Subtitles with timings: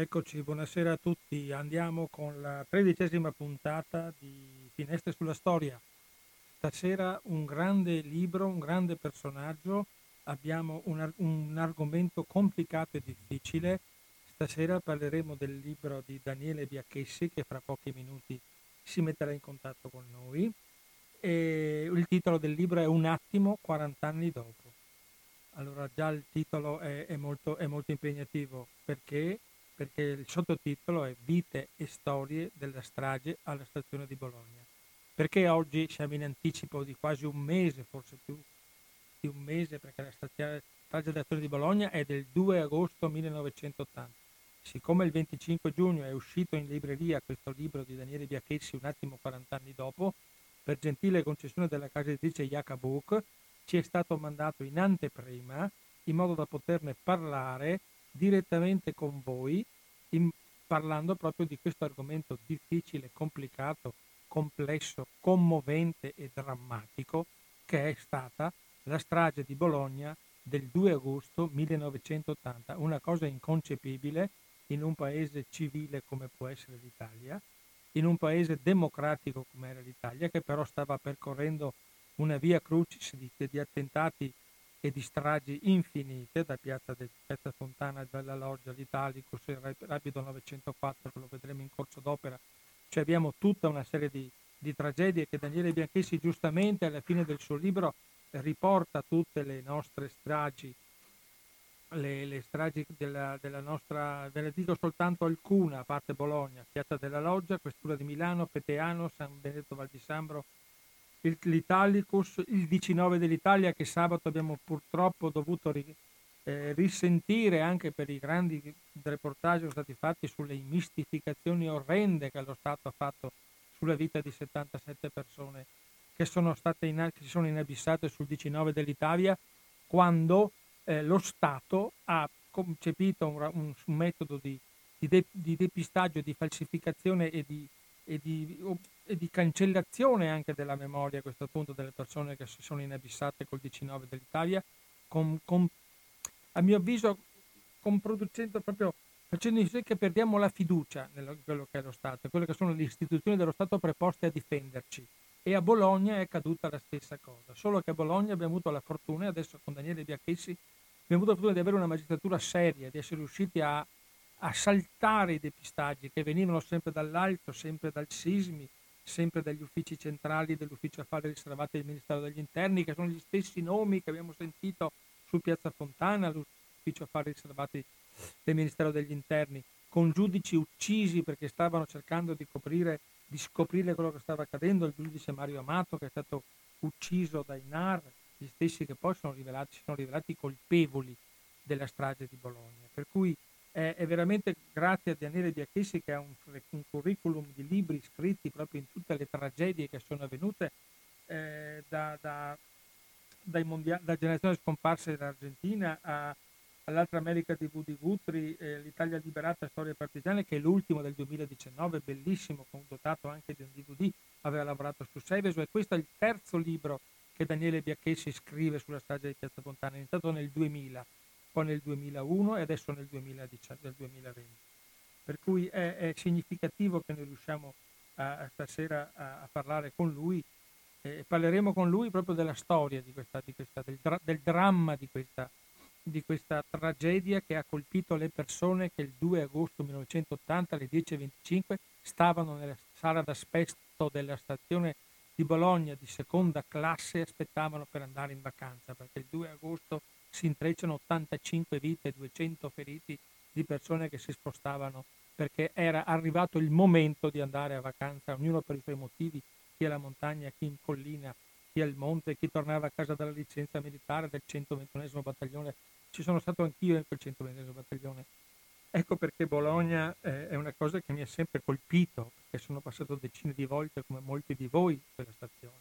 [0.00, 1.50] eccoci, buonasera a tutti.
[1.50, 5.80] Andiamo con la tredicesima puntata di Finestre sulla Storia.
[6.56, 9.86] Stasera un grande libro, un grande personaggio,
[10.24, 13.80] abbiamo un, un argomento complicato e difficile.
[14.34, 18.38] Stasera parleremo del libro di Daniele Biacchessi che fra pochi minuti
[18.82, 20.50] si metterà in contatto con noi.
[21.20, 24.70] E il titolo del libro è Un attimo, 40 anni dopo.
[25.54, 29.40] Allora già il titolo è, è, molto, è molto impegnativo perché?
[29.78, 34.60] Perché il sottotitolo è Vite e storie della strage alla stazione di Bologna.
[35.14, 38.36] Perché oggi siamo in anticipo di quasi un mese, forse più
[39.20, 44.10] di un mese, perché la strage della stazione di Bologna è del 2 agosto 1980.
[44.62, 49.16] Siccome il 25 giugno è uscito in libreria questo libro di Daniele Biachessi un attimo
[49.22, 50.12] 40 anni dopo,
[50.60, 53.22] per gentile concessione della casa editrice Yaka Book,
[53.64, 55.70] ci è stato mandato in anteprima
[56.04, 57.78] in modo da poterne parlare
[58.18, 59.64] direttamente con voi,
[60.10, 60.28] in,
[60.66, 63.94] parlando proprio di questo argomento difficile, complicato,
[64.26, 67.24] complesso, commovente e drammatico
[67.64, 68.52] che è stata
[68.84, 74.30] la strage di Bologna del 2 agosto 1980, una cosa inconcepibile
[74.68, 77.40] in un paese civile come può essere l'Italia,
[77.92, 81.72] in un paese democratico come era l'Italia, che però stava percorrendo
[82.16, 84.32] una via crucis di, di attentati
[84.80, 91.10] e di stragi infinite da Piazza, de, Piazza Fontana, dalla Loggia, l'Italicus, il Rapido 904,
[91.10, 92.38] che lo vedremo in corso d'opera.
[92.88, 97.40] Cioè abbiamo tutta una serie di, di tragedie che Daniele Bianchessi giustamente alla fine del
[97.40, 97.94] suo libro
[98.30, 100.72] riporta tutte le nostre stragi,
[101.90, 106.96] le, le stragi della, della, nostra, ve ne dico soltanto alcuna, a parte Bologna, Piazza
[106.96, 110.44] della Loggia, Questura di Milano, Peteano, San Benedetto Val di Sambro,
[111.20, 115.94] l'Italicus, il 19 dell'Italia che sabato abbiamo purtroppo dovuto ri,
[116.44, 118.62] eh, risentire anche per i grandi
[119.02, 123.32] reportage che sono stati fatti sulle mistificazioni orrende che lo Stato ha fatto
[123.76, 125.66] sulla vita di 77 persone
[126.14, 129.36] che sono state in, che si sono inabissate sul 19 dell'Italia
[129.86, 130.52] quando
[130.84, 134.58] eh, lo Stato ha concepito un, un, un metodo di,
[134.98, 137.68] di, de, di depistaggio, di falsificazione e di
[138.08, 138.58] e di,
[139.08, 143.46] e di, cancellazione anche della memoria a questo punto delle persone che si sono inabissate
[143.46, 144.62] col 19 dell'Italia,
[145.08, 145.66] con, con,
[146.52, 147.18] a mio avviso
[148.02, 148.92] producendo proprio
[149.28, 152.52] facendo in sì che perdiamo la fiducia in quello che è lo Stato, quelle che
[152.52, 155.06] sono le istituzioni dello Stato preposte a difenderci.
[155.42, 158.80] E a Bologna è accaduta la stessa cosa, solo che a Bologna abbiamo avuto la
[158.80, 160.50] fortuna, e adesso con Daniele Biacchessi,
[161.04, 163.86] abbiamo avuto la fortuna di avere una magistratura seria, di essere riusciti a
[164.40, 168.68] a saltare i depistaggi che venivano sempre dall'alto, sempre dal sismi,
[169.08, 173.60] sempre dagli uffici centrali dell'ufficio affari riservati del Ministero degli Interni, che sono gli stessi
[173.60, 174.92] nomi che abbiamo sentito
[175.26, 177.82] su Piazza Fontana, l'ufficio affari riservati
[178.42, 184.12] del Ministero degli Interni, con giudici uccisi perché stavano cercando di, coprire, di scoprire quello
[184.12, 186.42] che stava accadendo, il giudice Mario Amato che è stato
[186.80, 188.02] ucciso dai NAR,
[188.36, 191.14] gli stessi che poi sono rivelati, sono rivelati colpevoli
[191.62, 192.86] della strage di Bologna.
[192.92, 193.36] Per cui
[193.70, 196.34] è, è veramente grazie a Daniele Biachessi che ha un,
[196.70, 200.72] un, curriculum di libri scritti proprio in tutte le tragedie che sono avvenute
[201.26, 202.56] eh, da, da,
[203.42, 206.34] dai mondiali, da generazioni scomparse dell'Argentina a,
[206.84, 212.00] all'altra America di Woody Guthrie, eh, l'Italia liberata, storie partigiane, che è l'ultimo del 2019,
[212.02, 214.10] bellissimo, dotato anche di un DVD,
[214.42, 217.00] aveva lavorato su Seveso e questo è il terzo libro
[217.34, 221.04] che Daniele Biachessi scrive sulla strage di Piazza Fontana, è iniziato nel 2000
[221.50, 224.48] poi nel 2001 e adesso nel 2010, 2020.
[225.24, 227.74] Per cui è, è, significativo che noi riusciamo
[228.14, 230.42] a, a stasera a, a, parlare con lui
[231.02, 235.08] e parleremo con lui proprio della storia di questa, di questa, del, del, dramma di
[235.10, 235.48] questa,
[236.02, 241.76] di questa tragedia che ha colpito le persone che il 2 agosto 1980 alle 10.25
[242.00, 244.94] stavano nella sala d'aspetto della stazione
[245.34, 250.00] di Bologna di seconda classe e aspettavano per andare in vacanza perché il 2 agosto
[250.30, 253.18] si intrecciano 85 vite, 200 feriti
[253.52, 255.04] di persone che si spostavano
[255.38, 259.40] perché era arrivato il momento di andare a vacanza, ognuno per i suoi motivi,
[259.76, 261.32] chi alla montagna, chi in collina,
[261.72, 265.74] chi al monte, chi tornava a casa dalla licenza militare del 121 battaglione.
[266.10, 268.24] Ci sono stato anch'io in quel 121 battaglione.
[268.90, 273.14] Ecco perché Bologna eh, è una cosa che mi ha sempre colpito, perché sono passato
[273.14, 275.76] decine di volte come molti di voi in quella stazione.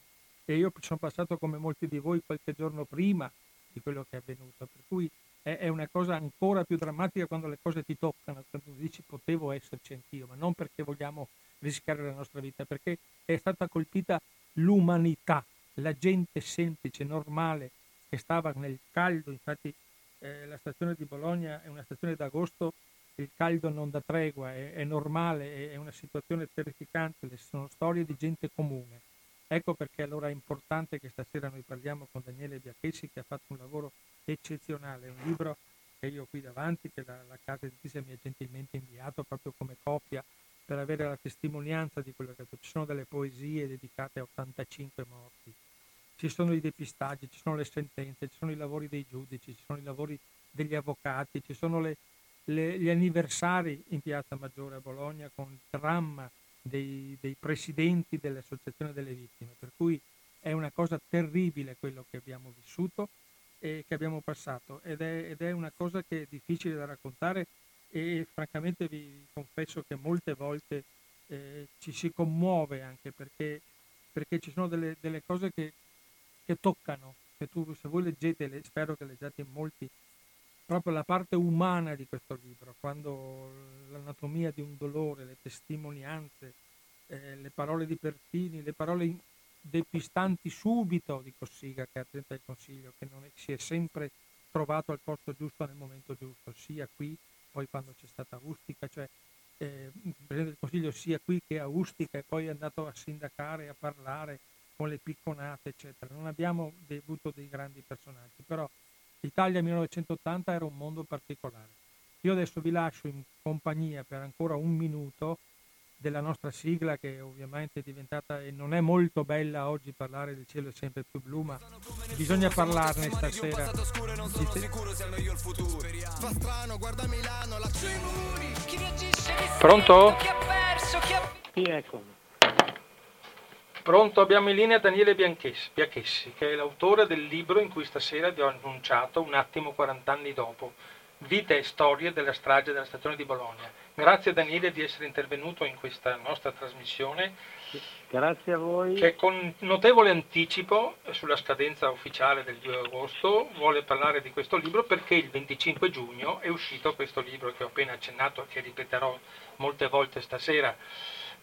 [0.45, 3.31] E io sono passato come molti di voi qualche giorno prima
[3.77, 4.67] di quello che è avvenuto.
[4.71, 5.09] Per cui
[5.41, 9.51] è, è, una cosa ancora più drammatica quando le cose ti toccano, quando dici potevo
[9.51, 11.27] esserci anch'io, ma non perché vogliamo
[11.59, 14.19] rischiare la nostra vita, perché è stata colpita
[14.53, 15.43] l'umanità,
[15.75, 17.71] la gente semplice, normale,
[18.09, 19.73] che stava nel caldo, infatti
[20.19, 22.73] eh, la stazione di Bologna è una stazione d'agosto
[23.19, 28.15] il caldo non dà tregua, è, è normale, è, una situazione terrificante, sono storie di
[28.15, 29.01] gente comune.
[29.49, 33.53] Ecco perché allora è importante che stasera noi parliamo con Daniele Biachessi che ha fatto
[33.53, 33.93] un lavoro
[34.25, 35.57] eccezionale, un libro
[35.99, 39.53] che io ho qui davanti, che la, la casa editrice mi ha gentilmente inviato proprio
[39.57, 40.23] come copia
[40.65, 45.53] per avere la testimonianza di quello che ci sono delle poesie dedicate a 85 morti,
[46.17, 49.63] ci sono i depistaggi, ci sono le sentenze, ci sono i lavori dei giudici, ci
[49.65, 50.19] sono i lavori
[50.51, 51.95] degli avvocati, ci sono le,
[52.45, 56.29] le, gli anniversari in Piazza Maggiore a Bologna con il dramma
[56.67, 59.99] dei, dei presidenti dell'Associazione delle Vittime, per cui
[60.39, 63.09] è una cosa terribile quello che abbiamo vissuto
[63.59, 67.47] e che abbiamo passato ed è, ed è una cosa che è difficile da raccontare
[67.89, 70.83] e francamente vi confesso che molte volte
[71.27, 73.61] eh, ci si commuove anche perché,
[74.11, 75.73] perché ci sono delle, delle cose che,
[76.45, 79.89] che toccano, che tu, se voi leggete, spero che leggiate molti,
[80.67, 83.51] proprio la parte umana di questo libro, quando
[83.89, 86.53] l'anatomia di un dolore, le testimonianze,
[87.07, 89.15] eh, le parole di Pertini, le parole
[89.61, 94.11] depistanti subito di Cossiga che è attenta al consiglio, che non è, si è sempre
[94.51, 97.17] trovato al posto giusto nel momento giusto, sia qui
[97.49, 99.07] poi quando c'è stata Ustica, cioè
[99.59, 102.93] eh, il Presidente del Consiglio sia qui che a Ustica e poi è andato a
[102.93, 104.39] sindacare, a parlare
[104.75, 106.13] con le picconate, eccetera.
[106.13, 108.69] Non abbiamo avuto dei grandi personaggi, però
[109.21, 111.69] l'Italia 1980 era un mondo particolare.
[112.21, 115.37] Io adesso vi lascio in compagnia per ancora un minuto
[115.99, 120.45] della nostra sigla che ovviamente è diventata e non è molto bella oggi parlare del
[120.45, 121.59] cielo è sempre più blu ma
[122.15, 123.71] bisogna parlarne stasera
[129.57, 130.15] pronto?
[131.53, 132.16] sì ecco
[133.87, 138.31] pronto abbiamo in linea Daniele Bianchessi, Bianchessi che è l'autore del libro in cui stasera
[138.31, 140.73] vi ho annunciato un attimo 40 anni dopo
[141.19, 143.71] Vita e storie della strage della stazione di Bologna.
[143.95, 147.33] Grazie Daniele di essere intervenuto in questa nostra trasmissione.
[148.09, 148.93] Grazie a voi.
[148.93, 154.83] Che con notevole anticipo sulla scadenza ufficiale del 2 agosto vuole parlare di questo libro
[154.83, 159.17] perché il 25 giugno è uscito questo libro che ho appena accennato e che ripeterò
[159.55, 160.75] molte volte stasera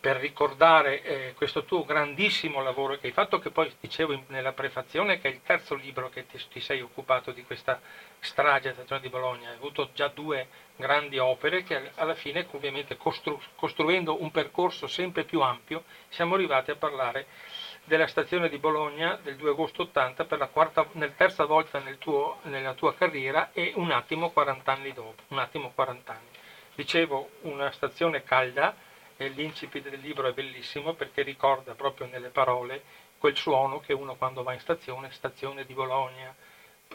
[0.05, 5.19] per ricordare eh, questo tuo grandissimo lavoro che hai fatto, che poi dicevo nella prefazione
[5.19, 7.81] che è il terzo libro che ti, ti sei occupato di questa
[8.21, 12.99] strage della stazione di Bologna, hai avuto già due grandi opere che alla fine ovviamente
[12.99, 17.25] costru, costruendo un percorso sempre più ampio siamo arrivati a parlare
[17.85, 21.97] della stazione di Bologna del 2 agosto 80 per la quarta, nel terza volta nel
[21.97, 26.29] tuo, nella tua carriera e un attimo 40 anni dopo, un attimo 40 anni.
[26.75, 32.83] Dicevo una stazione calda, l'incipit del libro è bellissimo perché ricorda proprio nelle parole
[33.19, 36.35] quel suono che uno quando va in stazione, stazione di Bologna,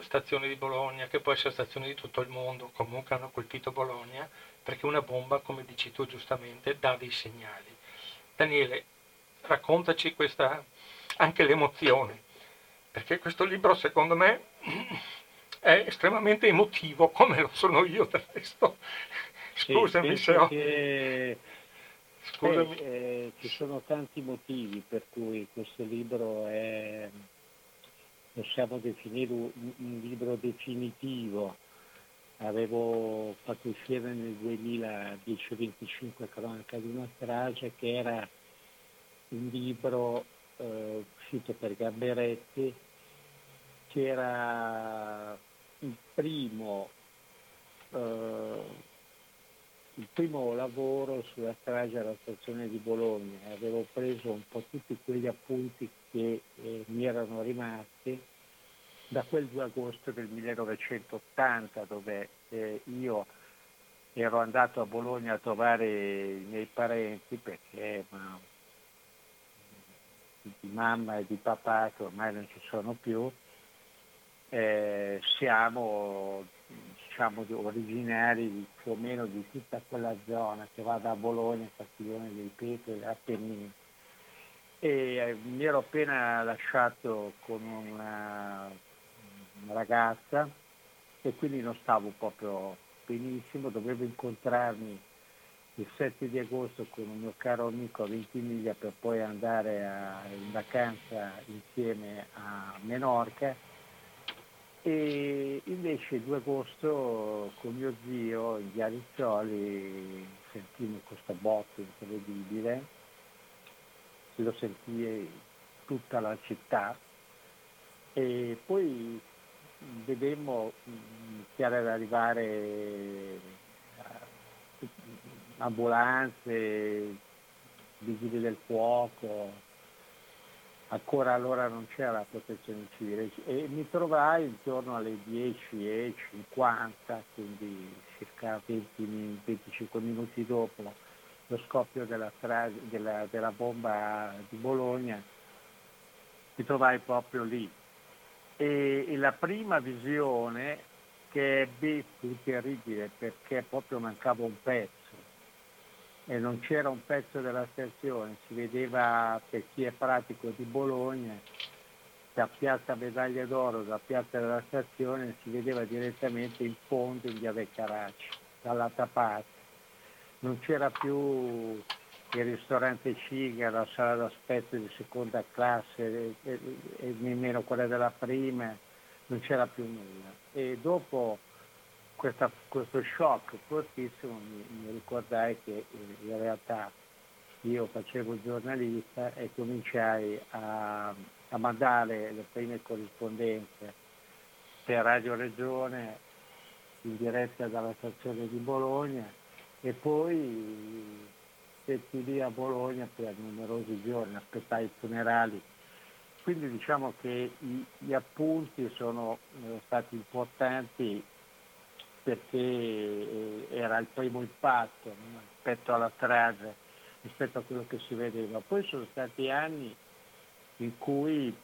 [0.02, 4.28] stazione di Bologna, che può essere stazione di tutto il mondo, comunque hanno colpito Bologna,
[4.62, 7.76] perché una bomba, come dici tu giustamente, dà dei segnali.
[8.36, 8.84] Daniele,
[9.42, 10.64] raccontaci questa,
[11.16, 12.22] anche l'emozione,
[12.90, 14.44] perché questo libro secondo me
[15.60, 18.78] è estremamente emotivo, come lo sono io del resto.
[19.54, 20.48] Scusami sì, se ho...
[20.48, 21.38] Che
[22.32, 22.74] Scusami.
[22.74, 27.08] Beh, eh, ci sono tanti motivi per cui questo libro è,
[28.32, 31.56] possiamo definire un, un libro definitivo.
[32.38, 38.26] Avevo fatto uscire nel 2010 25 cronaca di una strage che era
[39.28, 40.24] un libro
[40.56, 42.74] eh, uscito per Gamberetti
[43.88, 45.36] che era
[45.80, 46.88] il primo
[47.90, 48.62] eh,
[50.00, 55.26] il primo lavoro sulla strage alla stazione di Bologna, avevo preso un po' tutti quegli
[55.26, 58.18] appunti che eh, mi erano rimasti
[59.08, 63.26] da quel 2 agosto del 1980 dove eh, io
[64.14, 68.40] ero andato a Bologna a trovare i miei parenti perché ma,
[70.40, 73.30] di mamma e di papà che ormai non ci sono più,
[74.48, 76.46] eh, siamo
[77.20, 82.50] diciamo, originari più o meno di tutta quella zona che va da Bologna, Castiglione dei
[82.54, 83.70] Petri, Appennini.
[84.78, 88.70] E eh, mi ero appena lasciato con una,
[89.62, 90.48] una ragazza
[91.20, 94.98] e quindi non stavo proprio benissimo, dovevo incontrarmi
[95.74, 100.22] il 7 di agosto con un mio caro amico a Ventimiglia per poi andare a,
[100.32, 103.68] in vacanza insieme a Menorca
[104.82, 112.84] e invece il 2 agosto con mio zio in via Rizzoli sentimmo questo botto incredibile,
[114.36, 115.28] lo sentì
[115.84, 116.96] tutta la città.
[118.12, 119.20] E poi
[120.04, 123.38] vedemmo mm, era ad arrivare
[125.58, 127.16] ambulanze,
[127.98, 129.52] vigili del fuoco,
[130.92, 136.12] ancora allora non c'era la protezione civile e mi trovai intorno alle 10.50,
[137.34, 140.92] quindi circa 20, 25 minuti dopo
[141.46, 142.30] lo scoppio della,
[142.88, 145.20] della, della bomba di Bologna,
[146.54, 147.68] mi trovai proprio lì.
[148.56, 150.88] E, e la prima visione
[151.30, 154.99] che ebbi fu terribile perché proprio mancava un pezzo
[156.26, 161.38] e non c'era un pezzo della stazione, si vedeva per chi è pratico di Bologna,
[162.34, 167.52] da piazza Medaglia d'Oro, da piazza della stazione, si vedeva direttamente in fondo in via
[167.74, 168.28] Caracci,
[168.62, 169.58] dall'altra parte.
[170.40, 171.82] Non c'era più
[172.32, 176.58] il ristorante Ciga, la sala d'aspetto di seconda classe e, e,
[176.98, 178.74] e nemmeno quella della prima,
[179.26, 180.32] non c'era più nulla.
[180.52, 181.38] E dopo
[182.20, 186.90] questa, questo shock fortissimo mi, mi ricordai che eh, in realtà
[187.62, 191.14] io facevo giornalista e cominciai a,
[191.48, 193.94] a mandare le prime corrispondenze
[194.84, 196.18] per Radio Regione
[197.02, 199.26] in diretta dalla stazione di Bologna
[199.80, 201.26] e poi
[201.84, 205.60] stetti lì a Bologna per numerosi giorni, aspettai i funerali.
[206.42, 207.50] Quindi diciamo che
[207.96, 211.22] gli appunti sono eh, stati importanti
[212.22, 215.14] perché eh, era il primo impatto
[215.52, 216.74] rispetto alla strage,
[217.22, 218.60] rispetto a quello che si vedeva.
[218.60, 219.94] Poi sono stati anni
[220.78, 221.54] in cui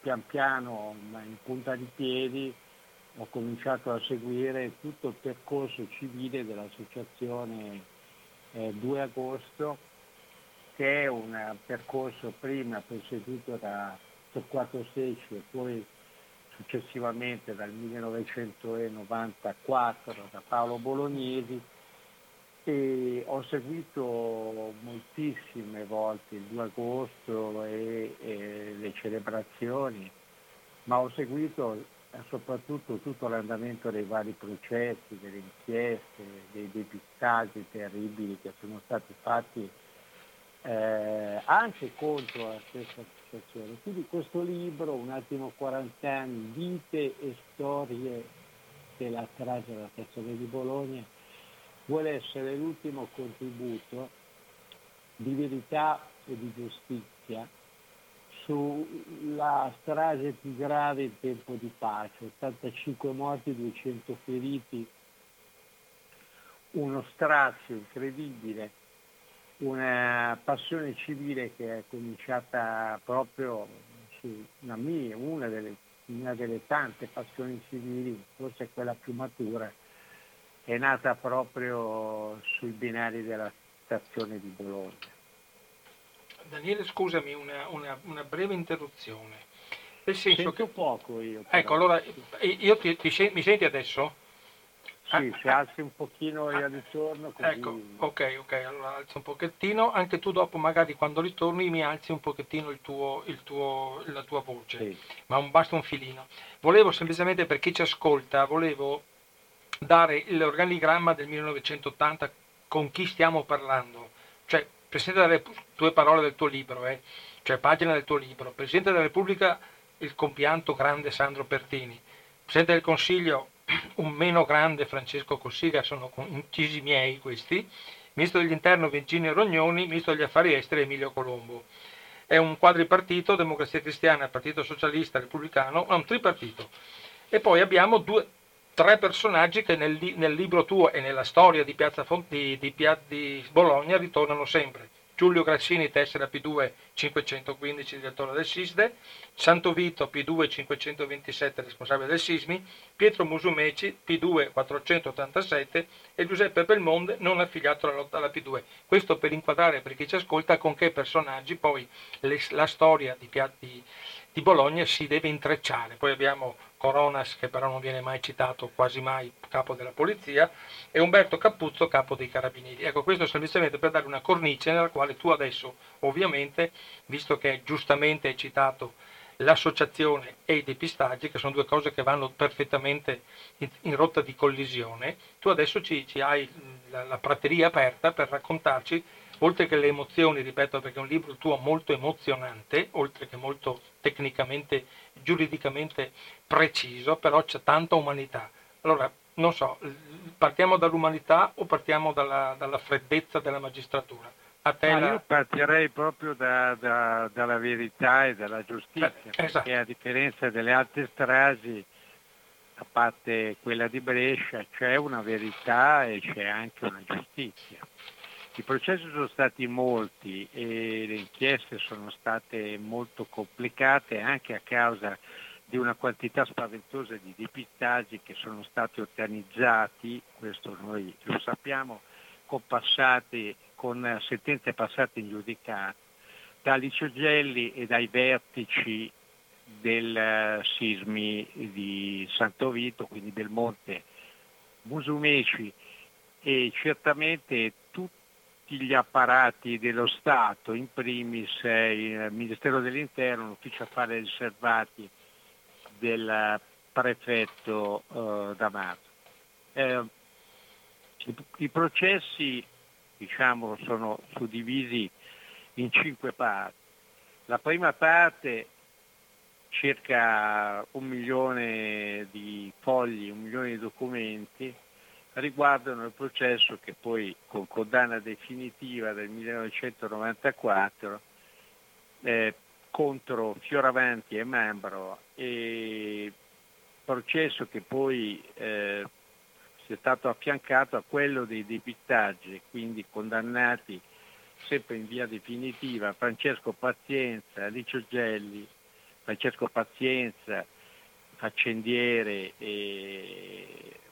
[0.00, 2.54] pian piano, in punta di piedi,
[3.16, 7.82] ho cominciato a seguire tutto il percorso civile dell'associazione
[8.52, 9.76] eh, 2 agosto,
[10.76, 13.98] che è un percorso prima presieduto da
[14.32, 15.84] Torquato Secci e poi
[16.62, 21.60] successivamente dal 1994 da Paolo Bolognesi
[22.64, 30.08] e ho seguito moltissime volte il 2 agosto e, e le celebrazioni,
[30.84, 31.84] ma ho seguito
[32.28, 39.68] soprattutto tutto l'andamento dei vari processi, delle inchieste, dei depistaggi terribili che sono stati fatti
[40.64, 43.02] eh, anche contro la stessa
[43.32, 43.78] associazione.
[43.82, 48.24] Quindi questo libro, un attimo 40 anni, vite e storie
[48.98, 51.02] della strage della stazione di Bologna,
[51.86, 54.10] vuole essere l'ultimo contributo
[55.16, 57.48] di verità e di giustizia
[58.44, 64.86] sulla strage più grave in tempo di pace, 85 morti, 200 feriti,
[66.72, 68.81] uno strazio incredibile
[69.62, 73.66] una passione civile che è cominciata proprio
[74.18, 75.76] su una mia, una delle,
[76.06, 79.72] una delle tante passioni civili, forse quella più matura,
[80.64, 83.50] è nata proprio sui binari della
[83.84, 85.10] stazione di Bologna.
[86.48, 89.50] Daniele, scusami, una, una, una breve interruzione.
[90.04, 90.66] Nel senso Sento che...
[90.66, 91.42] poco io.
[91.42, 91.56] Però.
[91.56, 92.02] Ecco, allora,
[92.40, 94.16] io ti, ti, mi senti adesso?
[95.18, 97.48] Sì, se alzi un pochino il ritorno così...
[97.48, 102.12] Ecco, ok, ok, allora alzo un pochettino, anche tu dopo magari quando ritorni mi alzi
[102.12, 104.98] un pochettino il tuo, il tuo, la tua voce, sì.
[105.26, 106.26] ma un, basta un filino.
[106.60, 109.02] Volevo semplicemente per chi ci ascolta, volevo
[109.78, 112.32] dare l'organigramma del 1980
[112.68, 114.10] con chi stiamo parlando,
[114.46, 117.02] cioè Presidente Repubblica, tue parole del tuo libro, eh,
[117.42, 119.58] cioè pagina del tuo libro, Presidente della Repubblica
[119.98, 122.00] il compianto grande Sandro Pertini,
[122.44, 123.48] Presidente del Consiglio
[123.96, 127.68] un meno grande Francesco Cossiga, sono incisi miei questi,
[128.14, 131.64] ministro dell'interno Virginio Rognoni, ministro degli affari esteri Emilio Colombo.
[132.26, 136.70] È un quadripartito, Democrazia Cristiana, Partito Socialista, Repubblicano, è un tripartito.
[137.28, 138.26] E poi abbiamo due,
[138.74, 142.74] tre personaggi che nel, nel, libro tuo e nella storia di Piazza di, di,
[143.06, 144.91] di Bologna ritornano sempre.
[145.22, 148.96] Giulio Grassini, tessera P2 515, direttore del SISDE,
[149.34, 155.86] Santo Vito P2 527, responsabile del sismi, Pietro Musumeci P2 487
[156.16, 158.62] e Giuseppe Belmonde, non affiliato alla lotta alla P2.
[158.84, 161.86] Questo per inquadrare per chi ci ascolta con che personaggi poi
[162.18, 163.28] le, la storia di,
[163.60, 163.80] di,
[164.32, 165.94] di Bologna si deve intrecciare.
[165.94, 170.50] Poi abbiamo Coronas, che però non viene mai citato, quasi mai capo della polizia,
[170.90, 172.82] e Umberto Capuzzo, capo dei carabinieri.
[172.82, 176.72] Ecco, questo semplicemente per dare una cornice nella quale tu adesso, ovviamente,
[177.06, 178.94] visto che giustamente hai citato
[179.36, 183.22] l'associazione e i depistaggi, che sono due cose che vanno perfettamente
[183.58, 186.48] in, in rotta di collisione, tu adesso ci, ci hai
[186.90, 189.04] la, la prateria aperta per raccontarci
[189.44, 193.80] oltre che le emozioni, ripeto perché è un libro tuo molto emozionante, oltre che molto
[194.00, 194.86] tecnicamente,
[195.22, 196.12] giuridicamente
[196.46, 198.50] preciso, però c'è tanta umanità.
[198.82, 199.78] Allora, non so,
[200.36, 204.30] partiamo dall'umanità o partiamo dalla, dalla freddezza della magistratura?
[204.62, 205.12] A te la...
[205.12, 209.72] Io partirei proprio da, da, dalla verità e dalla giustizia, eh, perché esatto.
[209.72, 211.84] a differenza delle altre stragi,
[212.76, 217.78] a parte quella di Brescia, c'è una verità e c'è anche una giustizia.
[218.54, 225.18] I processi sono stati molti e le inchieste sono state molto complicate anche a causa
[225.64, 232.02] di una quantità spaventosa di depistaggi che sono stati organizzati, questo noi lo sappiamo,
[232.44, 235.96] con, passati, con sentenze passate in giudicato,
[236.60, 239.10] da Licio Gelli e dai vertici
[239.80, 244.02] del eh, sismi di Santo Vito, quindi del monte
[244.82, 245.72] Musumeci.
[246.42, 247.72] E certamente
[248.72, 255.08] tutti gli apparati dello Stato, in primis il Ministero dell'Interno, l'Ufficio Affari Riservati
[255.98, 256.58] del
[256.90, 259.10] prefetto eh, D'Amato.
[259.74, 260.04] Eh,
[261.26, 262.64] i, I, processi
[263.18, 265.08] diciamo, sono suddivisi
[265.74, 266.74] in cinque parti.
[267.46, 268.68] La prima parte,
[269.68, 274.74] circa un milione di fogli, un milione di documenti,
[275.34, 281.20] riguardano il processo che poi con condanna definitiva del 1994
[282.22, 282.54] eh,
[282.90, 286.32] contro Fioravanti e Membro e
[287.04, 289.06] processo che poi eh,
[289.92, 294.00] è stato affiancato a quello dei depistaggi, quindi condannati
[294.66, 298.66] sempre in via definitiva Francesco Pazienza, Alicio Gelli,
[299.22, 300.64] Francesco Pazienza,
[301.42, 303.66] faccendiere e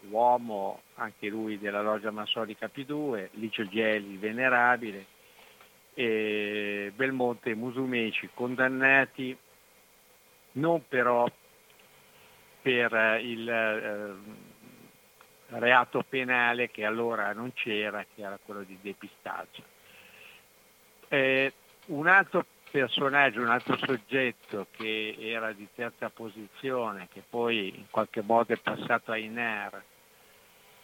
[0.09, 5.07] uomo anche lui della loggia massonica P2, Licio Gelli, venerabile,
[5.95, 9.37] e Belmonte e Musumeci condannati
[10.53, 11.31] non però
[12.63, 14.15] per il eh,
[15.57, 19.63] reato penale che allora non c'era, che era quello di depistaggio.
[21.07, 21.53] Eh,
[21.87, 28.23] un altro personaggio, un altro soggetto che era di terza posizione, che poi in qualche
[28.23, 29.83] modo è passato a INER,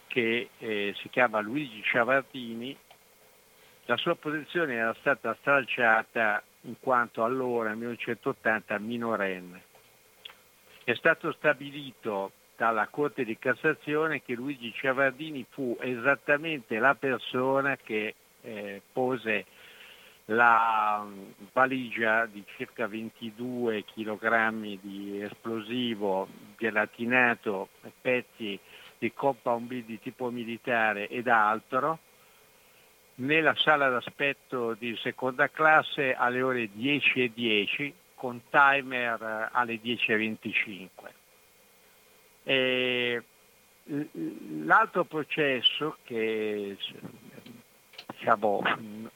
[0.07, 2.77] che eh, si chiama Luigi Ciavartini,
[3.87, 9.63] la sua posizione era stata stralciata in quanto allora, nel 1980, minorenne.
[10.83, 18.15] È stato stabilito dalla Corte di Cassazione che Luigi Ciavardini fu esattamente la persona che
[18.41, 19.45] eh, pose
[20.27, 27.69] la mm, valigia di circa 22 kg di esplosivo gelatinato,
[28.01, 28.59] pezzi
[28.99, 31.99] di compound B di tipo militare ed altro
[33.17, 40.89] nella sala d'aspetto di seconda classe alle ore 10.10 con timer alle 10.25.
[42.43, 43.23] E
[44.65, 46.77] l'altro processo che
[48.27, 48.61] diciamo,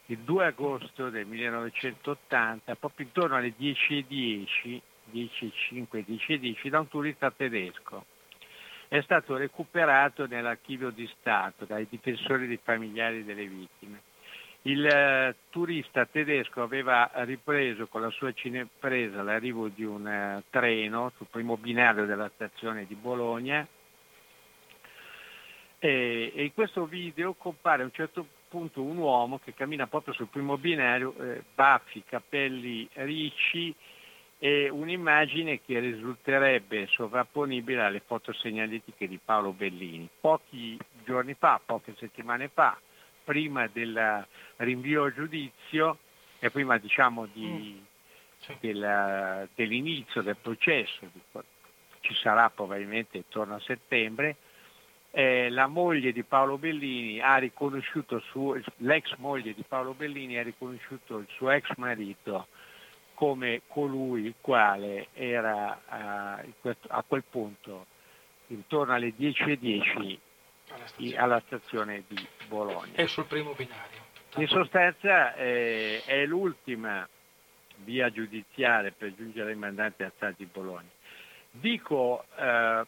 [0.08, 4.82] il 2 agosto del 1980, proprio intorno alle 10.10,
[5.14, 8.06] 10.05, 10.10, da un turista tedesco.
[8.92, 14.02] È stato recuperato nell'archivio di Stato dai difensori dei familiari delle vittime.
[14.64, 21.14] Il eh, turista tedesco aveva ripreso con la sua cinepresa l'arrivo di un eh, treno
[21.16, 23.66] sul primo binario della stazione di Bologna
[25.80, 30.28] e, in questo video compare a un certo appunto un uomo che cammina proprio sul
[30.28, 33.74] primo binario, eh, baffi, capelli ricci
[34.44, 40.10] e un'immagine che risulterebbe sovrapponibile alle foto segnaletiche di Paolo Bellini.
[40.20, 42.76] Pochi giorni fa, poche settimane fa,
[43.24, 44.26] prima del
[44.56, 46.00] rinvio a giudizio
[46.40, 47.84] e prima diciamo di, mm.
[48.40, 48.58] sì.
[48.62, 51.06] del, dell'inizio del processo,
[52.00, 54.38] ci sarà probabilmente intorno a settembre,
[55.12, 60.44] eh, la moglie di Paolo Bellini ha riconosciuto suo, l'ex moglie di Paolo Bellini ha
[60.44, 62.48] riconosciuto il suo ex marito
[63.22, 65.80] come colui il quale era
[66.60, 67.86] uh, a quel punto
[68.48, 70.18] intorno alle 10.10
[70.70, 71.18] alla stazione.
[71.18, 72.96] alla stazione di Bologna.
[72.96, 74.00] E sul primo binario.
[74.38, 77.08] In sostanza eh, è l'ultima
[77.84, 80.90] via giudiziaria per giungere ai mandanti a Stato di Bologna.
[81.52, 82.86] Dico eh,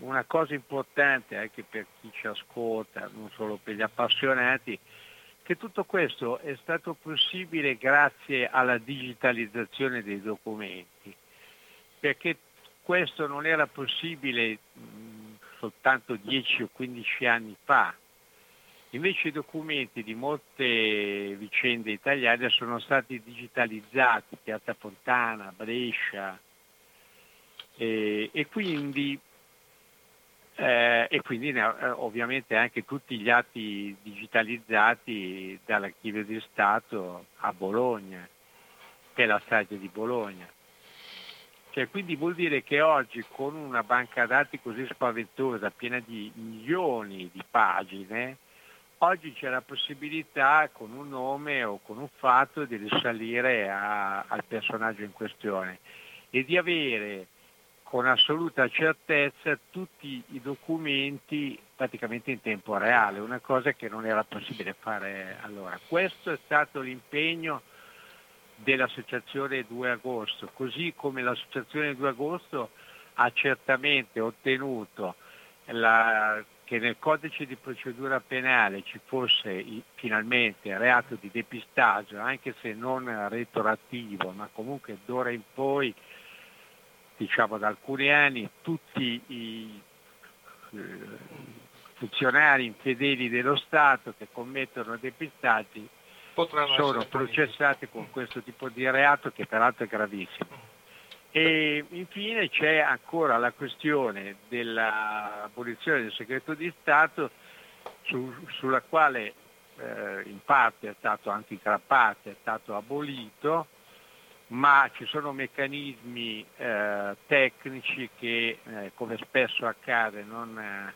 [0.00, 4.78] una cosa importante anche per chi ci ascolta, non solo per gli appassionati,
[5.42, 11.14] che tutto questo è stato possibile grazie alla digitalizzazione dei documenti,
[11.98, 12.36] perché
[12.82, 17.94] questo non era possibile mh, soltanto 10 o 15 anni fa.
[18.90, 26.38] Invece i documenti di molte vicende italiane sono stati digitalizzati, Piazza Fontana, Brescia,
[27.76, 29.18] e, e quindi
[30.54, 38.28] eh, e quindi eh, ovviamente anche tutti gli atti digitalizzati dall'archivio di Stato a Bologna,
[39.14, 40.48] è la strage di Bologna.
[41.70, 47.30] Cioè, quindi vuol dire che oggi con una banca dati così spaventosa, piena di milioni
[47.32, 48.36] di pagine,
[48.98, 54.44] oggi c'è la possibilità con un nome o con un fatto di risalire a, al
[54.44, 55.78] personaggio in questione
[56.28, 57.26] e di avere
[57.92, 64.24] con assoluta certezza tutti i documenti praticamente in tempo reale, una cosa che non era
[64.24, 65.78] possibile fare allora.
[65.86, 67.60] Questo è stato l'impegno
[68.54, 72.70] dell'associazione 2 agosto, così come l'associazione 2 agosto
[73.12, 75.16] ha certamente ottenuto
[75.66, 79.62] la, che nel codice di procedura penale ci fosse
[79.96, 85.94] finalmente reato di depistaggio, anche se non retroattivo, ma comunque d'ora in poi
[87.22, 89.80] diciamo da alcuni anni tutti i
[90.72, 90.78] eh,
[91.94, 95.88] funzionari infedeli dello Stato che commettono depistaggi
[96.34, 100.70] Potranno sono processati con questo tipo di reato che peraltro è gravissimo.
[101.30, 107.30] E infine c'è ancora la questione dell'abolizione del segreto di Stato
[108.02, 109.34] su, sulla quale
[109.76, 113.66] eh, in parte è stato anche in gran parte è stato abolito
[114.52, 120.94] ma ci sono meccanismi eh, tecnici che, eh, come spesso accade, non, eh,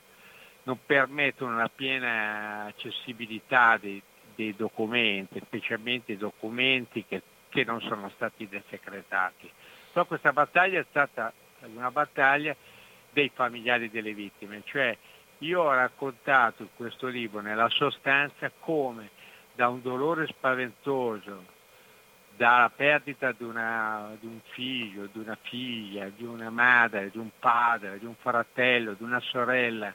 [0.64, 4.00] non, permettono la piena accessibilità dei,
[4.34, 9.50] dei documenti, specialmente i documenti che, che, non sono stati desecretati.
[9.90, 11.32] Però questa battaglia è stata
[11.74, 12.54] una battaglia
[13.10, 14.94] dei familiari delle vittime, cioè
[15.38, 19.08] io ho raccontato in questo libro nella sostanza come
[19.54, 21.54] da un dolore spaventoso
[22.36, 27.30] dalla perdita di, una, di, un figlio, di una figlia, di una madre, di un
[27.38, 29.94] padre, di un fratello, di una sorella,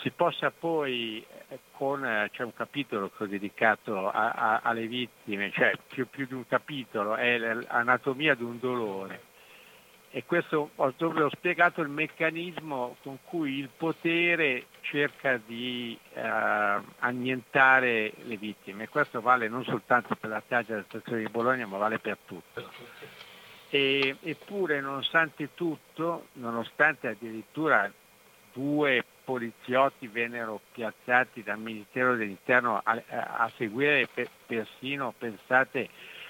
[0.00, 4.86] si possa poi, eh, con, eh, c'è un capitolo che ho dedicato a, a, alle
[4.86, 9.32] vittime, cioè più, più di un capitolo, è l'anatomia di un dolore
[10.16, 16.20] e questo dove ho spiegato il meccanismo con cui il potere cerca di eh,
[17.00, 18.88] annientare le vittime.
[18.88, 22.70] Questo vale non soltanto per la strage della stazione di Bologna, ma vale per tutto.
[23.70, 27.92] E, eppure, nonostante tutto, nonostante addirittura
[28.52, 35.88] due poliziotti vennero piazzati dal Ministero dell'Interno a, a seguire per, persino, pensate,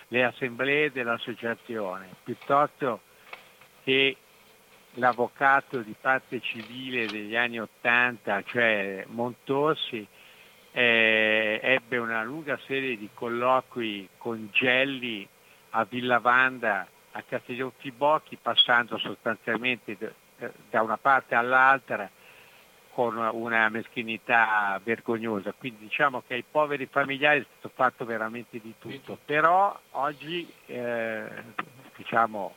[0.09, 3.01] le assemblee dell'associazione, piuttosto
[3.85, 4.17] che
[4.95, 10.07] l'avvocato di parte civile degli anni Ottanta, cioè Montossi,
[10.73, 15.27] eh, ebbe una lunga serie di colloqui con Gelli
[15.71, 19.97] a Villavanda, a Castiglion Fibocchi, passando sostanzialmente
[20.71, 22.11] da una parte all'altra
[22.91, 25.53] con una meschinità vergognosa.
[25.53, 29.19] Quindi diciamo che ai poveri familiari è stato fatto veramente di tutto.
[29.25, 31.25] Però oggi eh,
[31.97, 32.55] diciamo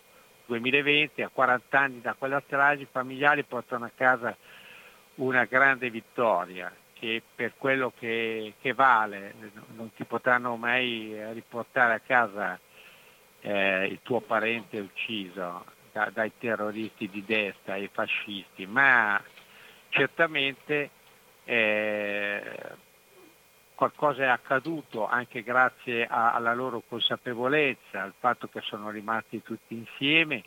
[0.48, 4.36] 2020, a 40 anni da quella strage, i familiari portano a casa
[5.16, 9.34] una grande vittoria che per quello che, che vale
[9.76, 12.60] non ti potranno mai riportare a casa
[13.42, 19.22] eh, il tuo parente ucciso da, dai terroristi di destra, i fascisti, ma
[19.90, 20.90] certamente
[21.44, 22.42] eh,
[23.78, 29.76] qualcosa è accaduto anche grazie a, alla loro consapevolezza, al fatto che sono rimasti tutti
[29.76, 30.44] insieme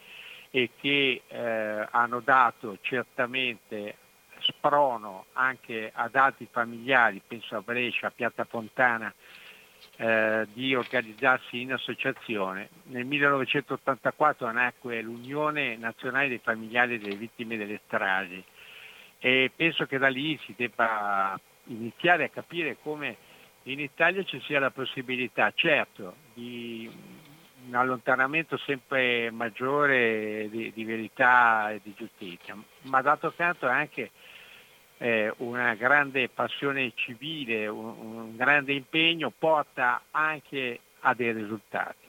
[0.50, 3.94] e che eh, hanno dato certamente
[4.40, 9.14] sprono anche ad altri familiari, penso a Brescia, a Piazza Fontana,
[9.96, 12.68] eh, di organizzarsi in associazione.
[12.86, 18.42] Nel 1984 nacque l'Unione Nazionale dei Familiari delle Vittime delle Stragi
[19.18, 21.38] e penso che da lì si debba
[21.72, 23.16] iniziare a capire come
[23.64, 26.90] in Italia ci sia la possibilità, certo, di
[27.66, 34.10] un allontanamento sempre maggiore di, di verità e di giustizia, ma d'altro canto anche
[34.98, 41.99] eh, una grande passione civile, un, un grande impegno porta anche a dei risultati.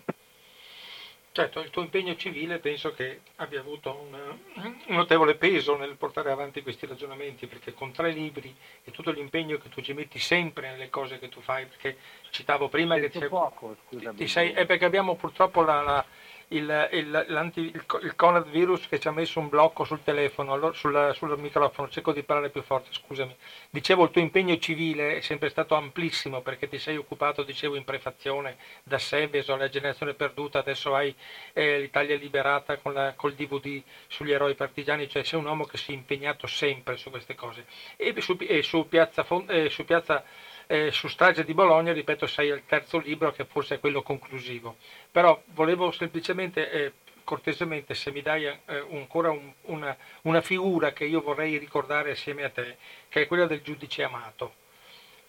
[1.34, 6.30] Certo, il tuo impegno civile penso che abbia avuto un, un, notevole peso nel portare
[6.30, 10.72] avanti questi ragionamenti, perché con tre libri e tutto l'impegno che tu ci metti sempre
[10.72, 11.96] nelle cose che tu fai, perché
[12.32, 14.18] citavo prima che poco, scusami.
[14.18, 16.06] Ti sei, è perché abbiamo purtroppo la, la
[16.52, 20.74] il, il, il, il Conrad virus che ci ha messo un blocco sul telefono, allora,
[20.74, 23.36] sul, sul, microfono, cerco di parlare più forte, scusami.
[23.70, 27.84] Dicevo, il tuo impegno civile è sempre stato amplissimo perché ti sei occupato, dicevo in
[27.84, 31.14] prefazione, da Seveso alla generazione perduta, adesso hai
[31.54, 35.78] eh, l'Italia liberata con la, col DVD sugli eroi partigiani, cioè sei un uomo che
[35.78, 37.66] si è impegnato sempre su queste cose.
[37.96, 40.24] E su, e su Piazza, eh, su piazza
[40.72, 44.78] eh, su Strage di Bologna, ripeto, sei al terzo libro che forse è quello conclusivo.
[45.12, 46.92] Però volevo semplicemente, eh,
[47.26, 48.60] cortesemente, se mi dai eh,
[48.94, 52.78] ancora un, una, una, figura che io vorrei ricordare assieme a te,
[53.10, 54.54] che è quella del giudice amato.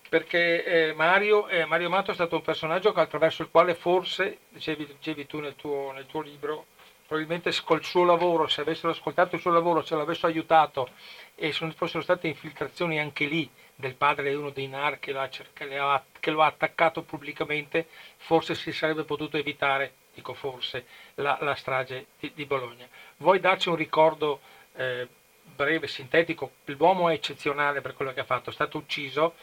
[0.09, 4.87] Perché eh, Mario, eh, Mario Amato è stato un personaggio attraverso il quale forse, dicevi,
[4.87, 6.67] dicevi tu nel tuo, nel tuo libro,
[7.05, 10.89] probabilmente col suo lavoro, se avessero ascoltato il suo lavoro, se l'avessero aiutato
[11.35, 13.51] e fossero state infiltrazioni anche lì
[13.83, 15.13] del padre di uno dei NAR che,
[15.53, 21.37] che, ha, che lo ha attaccato pubblicamente, forse si sarebbe potuto evitare, dico forse, la,
[21.41, 22.87] la strage di, di, Bologna.
[23.17, 24.41] Vuoi darci un ricordo
[24.77, 25.09] eh,
[25.43, 26.53] breve, sintetico?
[26.67, 29.35] L'uomo è eccezionale per quello che ha fatto, è stato ucciso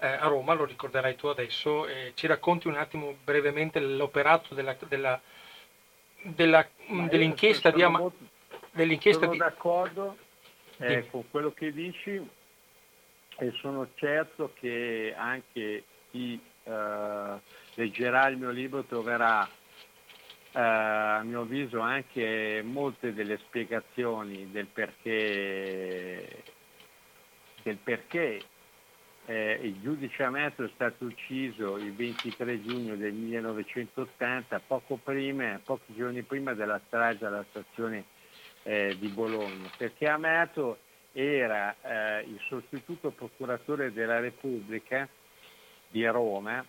[0.00, 4.76] eh, a Roma, lo ricorderai tu adesso, eh, ci racconti un attimo brevemente l'operato della,
[4.88, 5.20] della,
[6.20, 6.68] della,
[7.08, 8.32] dell'inchiesta di Amato.
[8.74, 9.38] Sono di...
[9.38, 10.16] d'accordo
[10.78, 12.20] eh, con quello che dici
[13.38, 17.40] e sono certo che anche chi eh,
[17.74, 26.42] leggerà il mio libro troverà eh, a mio avviso anche molte delle spiegazioni del perché,
[27.62, 28.40] del perché
[29.26, 35.94] eh, il giudice Ametro è stato ucciso il 23 giugno del 1980, poco prima, pochi
[35.94, 38.04] giorni prima della strage alla stazione
[38.64, 40.78] eh, di Bologna, perché Ametro
[41.14, 45.08] era eh, il sostituto procuratore della Repubblica
[45.88, 46.64] di Roma,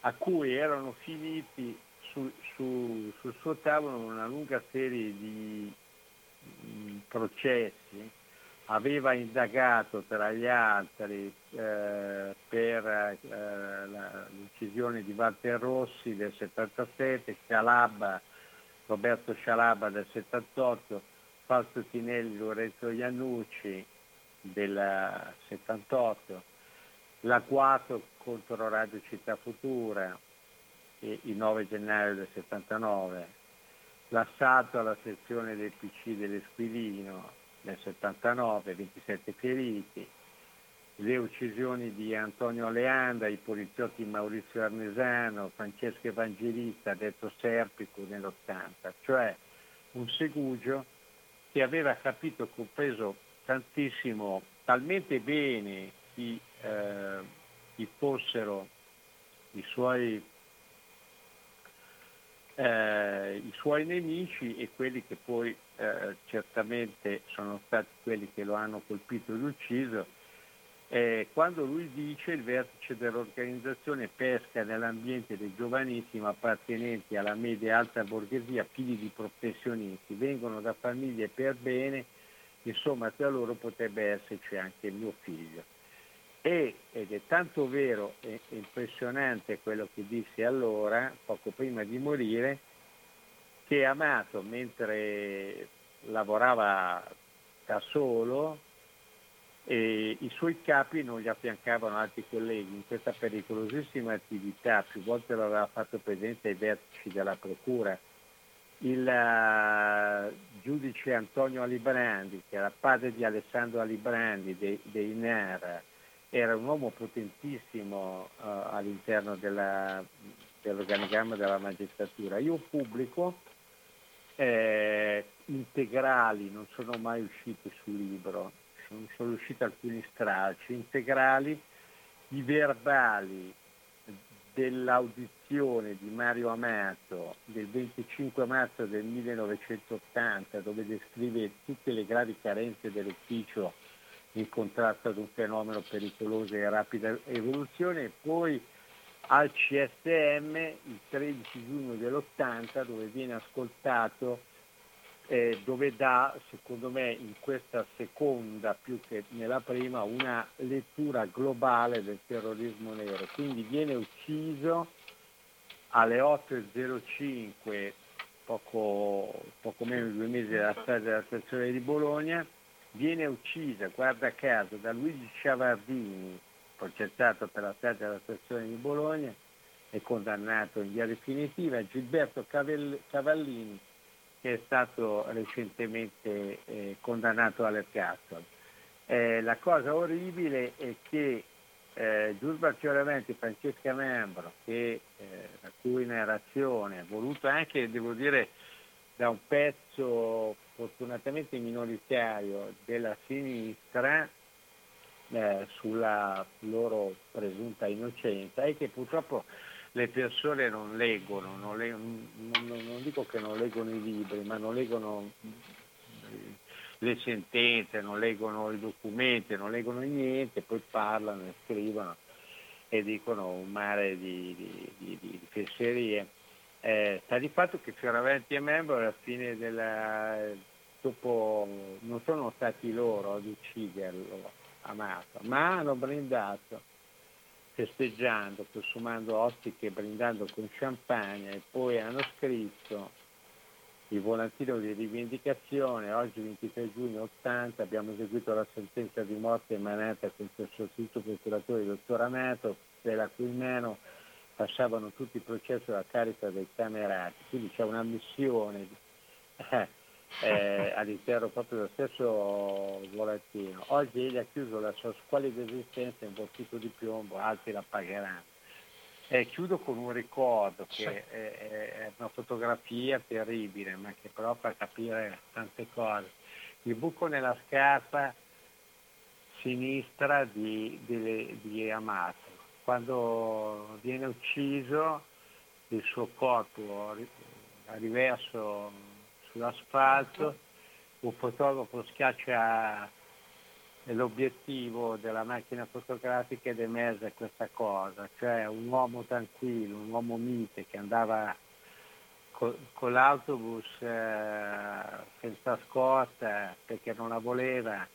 [0.00, 1.76] a cui erano finiti
[2.12, 5.74] su, su, sul suo tavolo una lunga serie di
[6.40, 8.08] mh, processi,
[8.66, 17.36] aveva indagato tra gli altri eh, per eh, la, l'uccisione di Walter Rossi del 77,
[17.44, 18.20] Scialabba,
[18.86, 21.14] Roberto Scialabba del 78,
[21.46, 23.86] Fausto Tinelli, Lorenzo Iannucci
[24.40, 26.42] del 78,
[27.20, 30.18] l'agguato contro Radio Città Futura
[30.98, 33.28] il 9 gennaio del 79,
[34.08, 37.30] l'assalto alla sezione del PC dell'Esquilino
[37.62, 40.06] nel 79, 27 feriti,
[40.96, 49.36] le uccisioni di Antonio Leanda, i poliziotti Maurizio Arnesano, Francesco Evangelista, detto Serpico nell'80, cioè
[49.92, 50.86] un segugio
[51.56, 53.16] che aveva capito e compreso
[53.46, 57.20] tantissimo, talmente bene chi, eh,
[57.74, 58.68] chi fossero
[59.52, 60.22] i suoi,
[62.56, 68.52] eh, i suoi, nemici e quelli che poi eh, certamente sono stati quelli che lo
[68.52, 70.06] hanno colpito e ucciso
[70.88, 77.72] eh, quando lui dice il vertice dell'organizzazione pesca nell'ambiente dei giovanissimi appartenenti alla media e
[77.72, 82.04] alta borghesia, figli di professionisti, vengono da famiglie per bene,
[82.62, 85.64] insomma tra loro potrebbe esserci anche mio figlio.
[86.40, 92.58] E, ed è tanto vero e impressionante quello che disse allora, poco prima di morire,
[93.66, 95.66] che Amato, mentre
[96.02, 97.02] lavorava
[97.66, 98.60] da solo,
[99.68, 105.34] e i suoi capi non gli affiancavano altri colleghi in questa pericolosissima attività, più volte
[105.34, 107.98] lo aveva fatto presente ai vertici della Procura,
[108.78, 115.82] il uh, giudice Antonio Alibrandi, che era padre di Alessandro Alibrandi dei, dei NER,
[116.30, 120.04] era un uomo potentissimo uh, all'interno della,
[120.62, 122.38] dell'organigramma della magistratura.
[122.38, 123.40] Io pubblico
[124.36, 128.52] eh, integrali, non sono mai usciti sul libro,
[128.88, 131.60] sono, sono usciti alcuni stralci, integrali.
[132.28, 133.54] I verbali
[134.56, 142.90] dell'audizione di Mario Amato del 25 marzo del 1980 dove descrive tutte le gravi carenze
[142.90, 143.74] dell'ufficio
[144.32, 148.60] in contrasto ad un fenomeno pericoloso e rapida evoluzione e poi
[149.28, 154.40] al CSM il 13 giugno dell'80 dove viene ascoltato
[155.28, 162.02] eh, dove dà, secondo me, in questa seconda più che nella prima, una lettura globale
[162.04, 163.26] del terrorismo nero.
[163.34, 164.86] Quindi viene ucciso
[165.88, 167.92] alle 8.05,
[168.44, 172.46] poco, poco meno di due mesi dalla strada della stazione di Bologna,
[172.92, 176.38] viene uccisa, guarda caso, da Luigi Ciavardini,
[176.76, 179.34] processato per la strada della stazione di Bologna
[179.90, 183.78] e condannato in via definitiva, Gilberto Cavallini,
[184.46, 188.44] che è stato recentemente eh, condannato all'ergastolo.
[189.06, 191.42] Eh, la cosa orribile è che
[191.94, 198.12] eh, Giulio Barciolamenti e Francesca Membro, che, eh, la cui narrazione è voluta anche, devo
[198.12, 198.50] dire,
[199.16, 204.28] da un pezzo fortunatamente minoritario della sinistra
[205.28, 209.44] eh, sulla loro presunta innocenza e che purtroppo
[209.96, 214.58] le persone non leggono, non, le, non, non, dico che non leggono i libri, ma
[214.58, 215.32] non leggono
[216.98, 222.14] le sentenze, non leggono i documenti, non leggono niente, poi parlano e scrivono
[222.90, 226.28] e dicono un mare di, di, di, di fesserie.
[226.80, 230.36] Eh, sta di fatto che Fioravanti e Membro alla fine della,
[231.00, 231.66] dopo
[232.00, 234.50] non sono stati loro ad ucciderlo
[234.82, 236.94] amato, ma hanno brindato
[237.76, 243.10] festeggiando, consumando ostiche, brindando con champagne e poi hanno scritto
[244.08, 250.30] il volantino di rivendicazione, oggi 23 giugno 80 abbiamo eseguito la sentenza di morte emanata
[250.34, 253.98] contro il sostituto procuratore dottor Amato, per la cui meno
[254.54, 258.88] passavano tutti i processi alla carica dei camerati, quindi c'è una missione
[259.56, 259.88] eh,
[260.40, 263.84] eh, all'interno proprio dello stesso volantino.
[263.88, 268.54] Oggi egli ha chiuso la sua squalida esistenza in bottito di piombo, altri la pagheranno.
[269.28, 274.74] Eh, chiudo con un ricordo che è, è, una fotografia terribile, ma che però fa
[274.76, 276.30] capire tante cose.
[276.82, 278.32] Il buco nella scarpa
[279.62, 282.54] sinistra di, di, di Amato.
[282.84, 285.24] Quando viene ucciso
[285.88, 287.16] il suo corpo
[287.98, 288.92] riverso
[289.56, 290.58] sull'asfalto,
[291.20, 293.10] un fotografo schiaccia
[294.04, 300.86] l'obiettivo della macchina fotografica ed emerge questa cosa, cioè un uomo tranquillo, un uomo mite
[300.86, 301.56] che andava
[302.52, 305.00] co- con l'autobus eh,
[305.40, 308.06] senza scorta perché non la voleva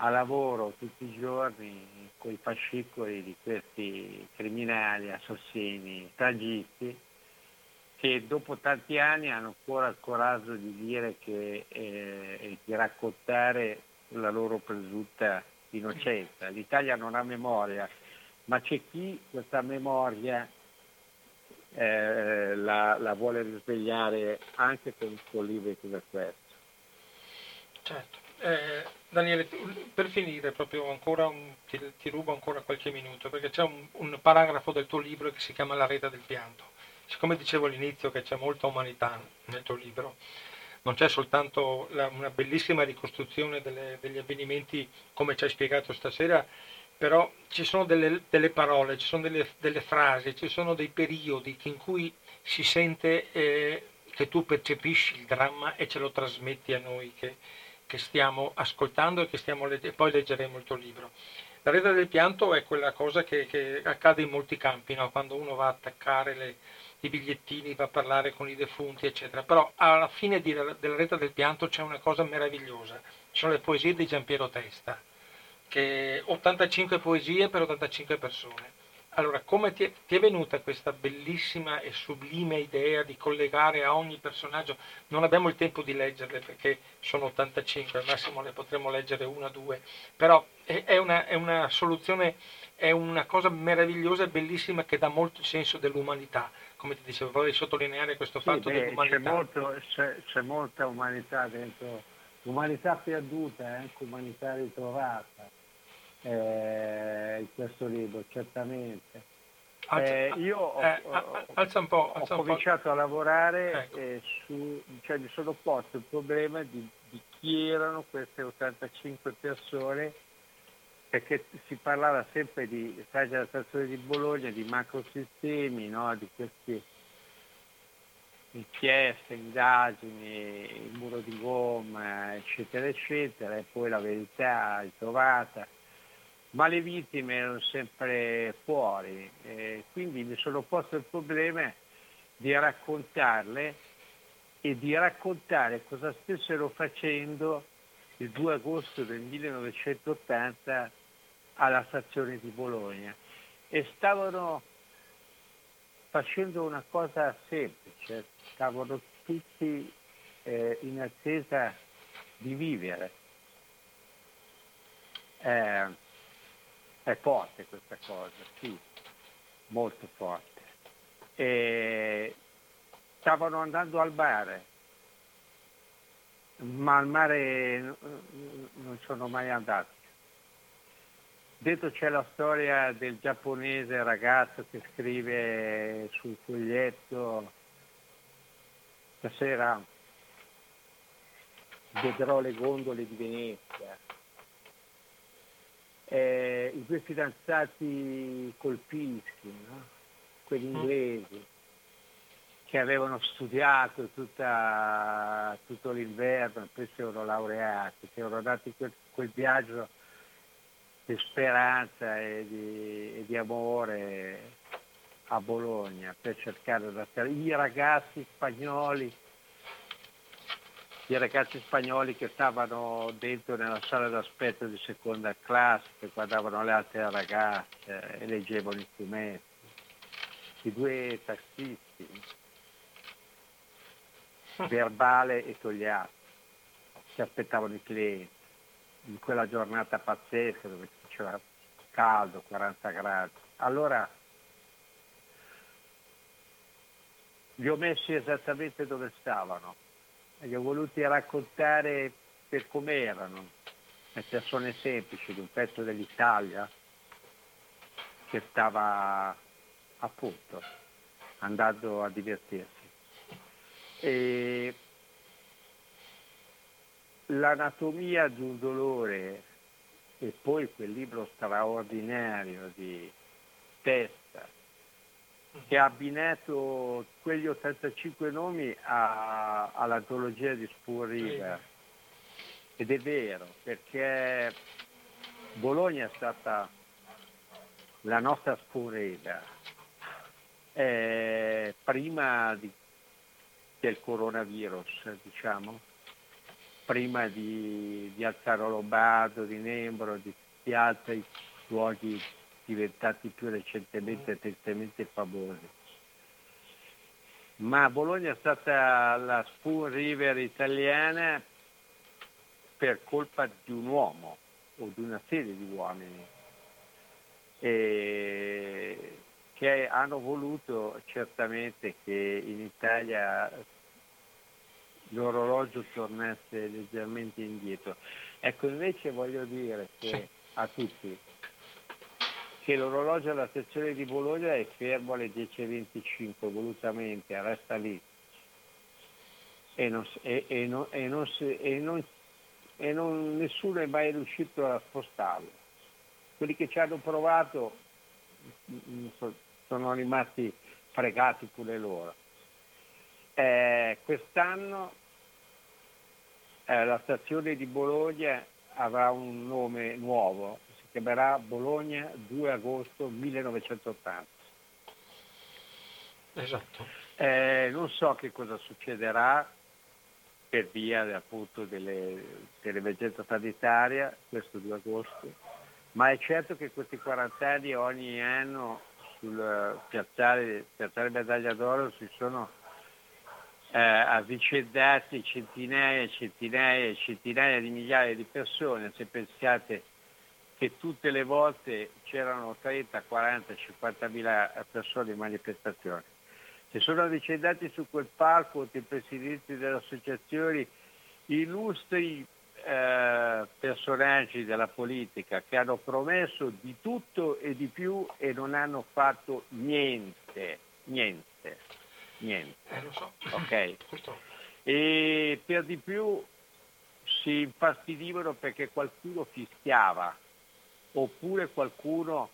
[0.00, 7.06] a lavoro tutti i giorni con i fascicoli di questi criminali, assassini, tragisti
[7.98, 14.30] che dopo tanti anni hanno ancora il coraggio di dire che, eh, di raccontare la
[14.30, 16.48] loro presunta innocenza.
[16.48, 17.88] L'Italia non ha memoria,
[18.44, 20.48] ma c'è chi questa memoria
[21.74, 26.54] eh, la, la, vuole risvegliare anche con, con libri come questo.
[27.82, 28.18] Certo.
[28.40, 29.48] Eh, Daniele,
[29.92, 34.16] per finire proprio ancora un, ti, ti, rubo ancora qualche minuto perché c'è un, un
[34.22, 36.76] paragrafo del tuo libro che si chiama La rete del pianto
[37.08, 40.16] siccome dicevo all'inizio che c'è molta umanità nel tuo libro,
[40.82, 46.46] non c'è soltanto la, una bellissima ricostruzione delle, degli avvenimenti come ci hai spiegato stasera,
[46.96, 51.56] però ci sono delle, delle parole, ci sono delle, delle, frasi, ci sono dei periodi
[51.62, 56.78] in cui si sente eh, che tu percepisci il dramma e ce lo trasmetti a
[56.78, 57.36] noi che,
[57.86, 61.12] che stiamo ascoltando e che stiamo leggendo, poi leggeremo il tuo libro.
[61.62, 65.10] La rete del pianto è quella cosa che, che accade in molti campi, no?
[65.10, 66.56] quando uno va a attaccare le,
[67.00, 69.42] i bigliettini, va a parlare con i defunti, eccetera.
[69.42, 73.60] Però alla fine di, della rete del pianto c'è una cosa meravigliosa, ci sono le
[73.60, 75.00] poesie di Giampiero Testa,
[75.68, 78.76] che 85 poesie per 85 persone.
[79.12, 83.96] Allora, come ti è, ti è, venuta questa bellissima e sublime idea di collegare a
[83.96, 84.76] ogni personaggio?
[85.08, 89.46] Non abbiamo il tempo di leggerle perché sono 85, al massimo ne potremo leggere una
[89.46, 89.82] o due,
[90.14, 92.36] però è, è, una, è una soluzione,
[92.76, 97.52] è una cosa meravigliosa e bellissima che dà molto senso dell'umanità come ti dicevo, vorrei
[97.52, 99.16] sottolineare questo sì, fatto beh, dell'umanità.
[99.16, 102.02] C'è, molto, c'è, c'è, molta umanità dentro,
[102.44, 105.50] umanità perduta e anche umanità ritrovata.
[106.22, 109.36] eh, in questo libro, certamente.
[109.88, 111.02] Alza, eh, io ho, eh,
[111.54, 113.96] alza un po', alza ho cominciato a lavorare ecco.
[113.96, 120.12] e su, cioè mi sono posto il problema di, di chi erano queste 85 persone
[121.08, 126.14] perché si parlava sempre di sai della stazione di Bologna, di macrosistemi, no?
[126.16, 126.82] di queste
[128.52, 135.66] inchieste, indagini, il muro di gomma, eccetera, eccetera, e poi la verità ritrovata
[136.50, 141.72] ma le vittime erano sempre fuori, eh, quindi mi sono posto il problema
[142.36, 143.74] di raccontarle
[144.60, 147.64] e di raccontare cosa stessero facendo
[148.18, 150.90] il 2 agosto del 1980
[151.58, 153.14] alla stazione di Bologna
[153.68, 154.62] e stavano
[156.10, 159.92] facendo una cosa semplice, stavano tutti
[160.42, 161.74] eh, in attesa
[162.38, 163.10] di vivere.
[165.40, 165.86] Eh,
[167.02, 168.76] è forte questa cosa, sì,
[169.68, 170.62] molto forte.
[171.34, 172.34] E
[173.20, 174.64] stavano andando al mare,
[176.56, 177.96] ma al mare
[178.74, 179.97] non sono mai andati.
[181.58, 187.52] Dentro c'è la storia del giapponese ragazzo che scrive sul foglietto
[189.18, 189.84] stasera
[192.00, 193.98] vedrò le gondole di Venezia
[196.08, 199.84] eh, i due fidanzati Colpischi, no?
[200.44, 201.44] quelli inglesi,
[202.64, 209.30] che avevano studiato tutta, tutto l'inverno poi si erano laureati, si erano andati quel, quel
[209.34, 209.88] viaggio
[211.08, 214.56] di speranza e di, e di, amore
[215.28, 219.10] a Bologna per cercare da i ragazzi spagnoli
[221.06, 226.72] i ragazzi spagnoli che stavano dentro nella sala d'aspetto di seconda classe, che guardavano le
[226.72, 229.42] altre ragazze e leggevano i fumetti,
[230.64, 232.22] i due tassisti,
[234.68, 236.10] verbale e togliato,
[237.14, 238.28] che aspettavano i clienti,
[239.04, 240.88] in quella giornata pazzesca dove
[241.18, 241.40] c'era
[241.90, 243.32] caldo, 40 gradi.
[243.56, 244.08] Allora
[247.56, 249.74] li ho messi esattamente dove stavano
[250.40, 252.12] li ho voluti raccontare
[252.48, 253.50] per come erano,
[254.12, 256.68] le persone semplici di un pezzo dell'Italia
[258.30, 259.36] che stava
[259.98, 260.62] appunto
[261.38, 262.86] andando a divertirsi.
[264.00, 264.74] E
[267.26, 269.42] l'anatomia di un dolore
[270.18, 273.10] e poi quel libro straordinario di
[273.82, 274.46] testa
[275.66, 281.60] che ha abbinato quegli 85 nomi a, all'antologia di Spoon River.
[282.76, 284.52] Ed è vero, perché
[285.54, 286.68] Bologna è stata
[288.02, 289.42] la nostra Spoon River.
[290.74, 292.70] Eh, prima di,
[293.80, 295.80] del coronavirus, diciamo,
[296.88, 300.32] prima di, di Alzaro Lombardo, di Nembro, di,
[300.62, 301.22] di altri
[301.66, 302.18] luoghi
[302.64, 305.68] diventati più recentemente tristemente famosi.
[307.56, 311.42] Ma Bologna è stata la Spoon River italiana
[312.78, 314.38] per colpa di un uomo
[314.78, 316.26] o di una serie di uomini
[319.58, 323.50] che hanno voluto certamente che in Italia
[325.10, 327.96] l'orologio tornasse leggermente indietro.
[328.40, 331.18] Ecco, invece voglio dire che a tutti
[332.68, 337.98] che l'orologio alla sezione di Bologna è fermo alle 10.25 volutamente, resta lì
[339.74, 342.04] e, non, e, e, non, non,
[342.76, 345.48] e nessuno è mai riuscito a spostarlo.
[346.36, 347.72] Quelli che ci hanno provato
[348.70, 349.06] mm, mm,
[349.68, 350.52] sono rimasti
[350.90, 352.14] fregati pure loro.
[353.38, 354.92] Eh, quest'anno
[356.64, 360.58] eh, la stazione di Bologna avrà un nome nuovo,
[360.90, 364.26] chiamerà Bologna 2 agosto 1980.
[366.32, 366.84] Esatto.
[367.14, 369.48] Eh, non so che cosa succederà
[370.48, 372.20] per via appunto delle,
[372.60, 375.32] dell'emergenza sanitaria questo 2 agosto,
[375.92, 378.80] ma è certo che questi 40 anni ogni anno
[379.20, 382.57] sul piazzale, piazzale Medaglia d'Oro si sono
[383.70, 389.82] eh, avvicendati centinaia e centinaia e centinaia di migliaia di persone, se pensate
[390.56, 396.02] che tutte le volte c'erano 30, 40, 50 mila persone in manifestazione.
[396.70, 400.66] Si sono avvicendati su quel palco i presidenti delle associazioni,
[401.26, 402.26] illustri
[402.64, 408.84] eh, personaggi della politica che hanno promesso di tutto e di più e non hanno
[408.92, 411.58] fatto niente, niente,
[412.18, 412.56] niente.
[412.68, 413.12] Eh, lo so.
[413.32, 413.76] Ok?
[414.64, 416.22] E per di più
[417.22, 420.14] si infastidivano perché qualcuno fischiava
[420.92, 422.28] oppure qualcuno,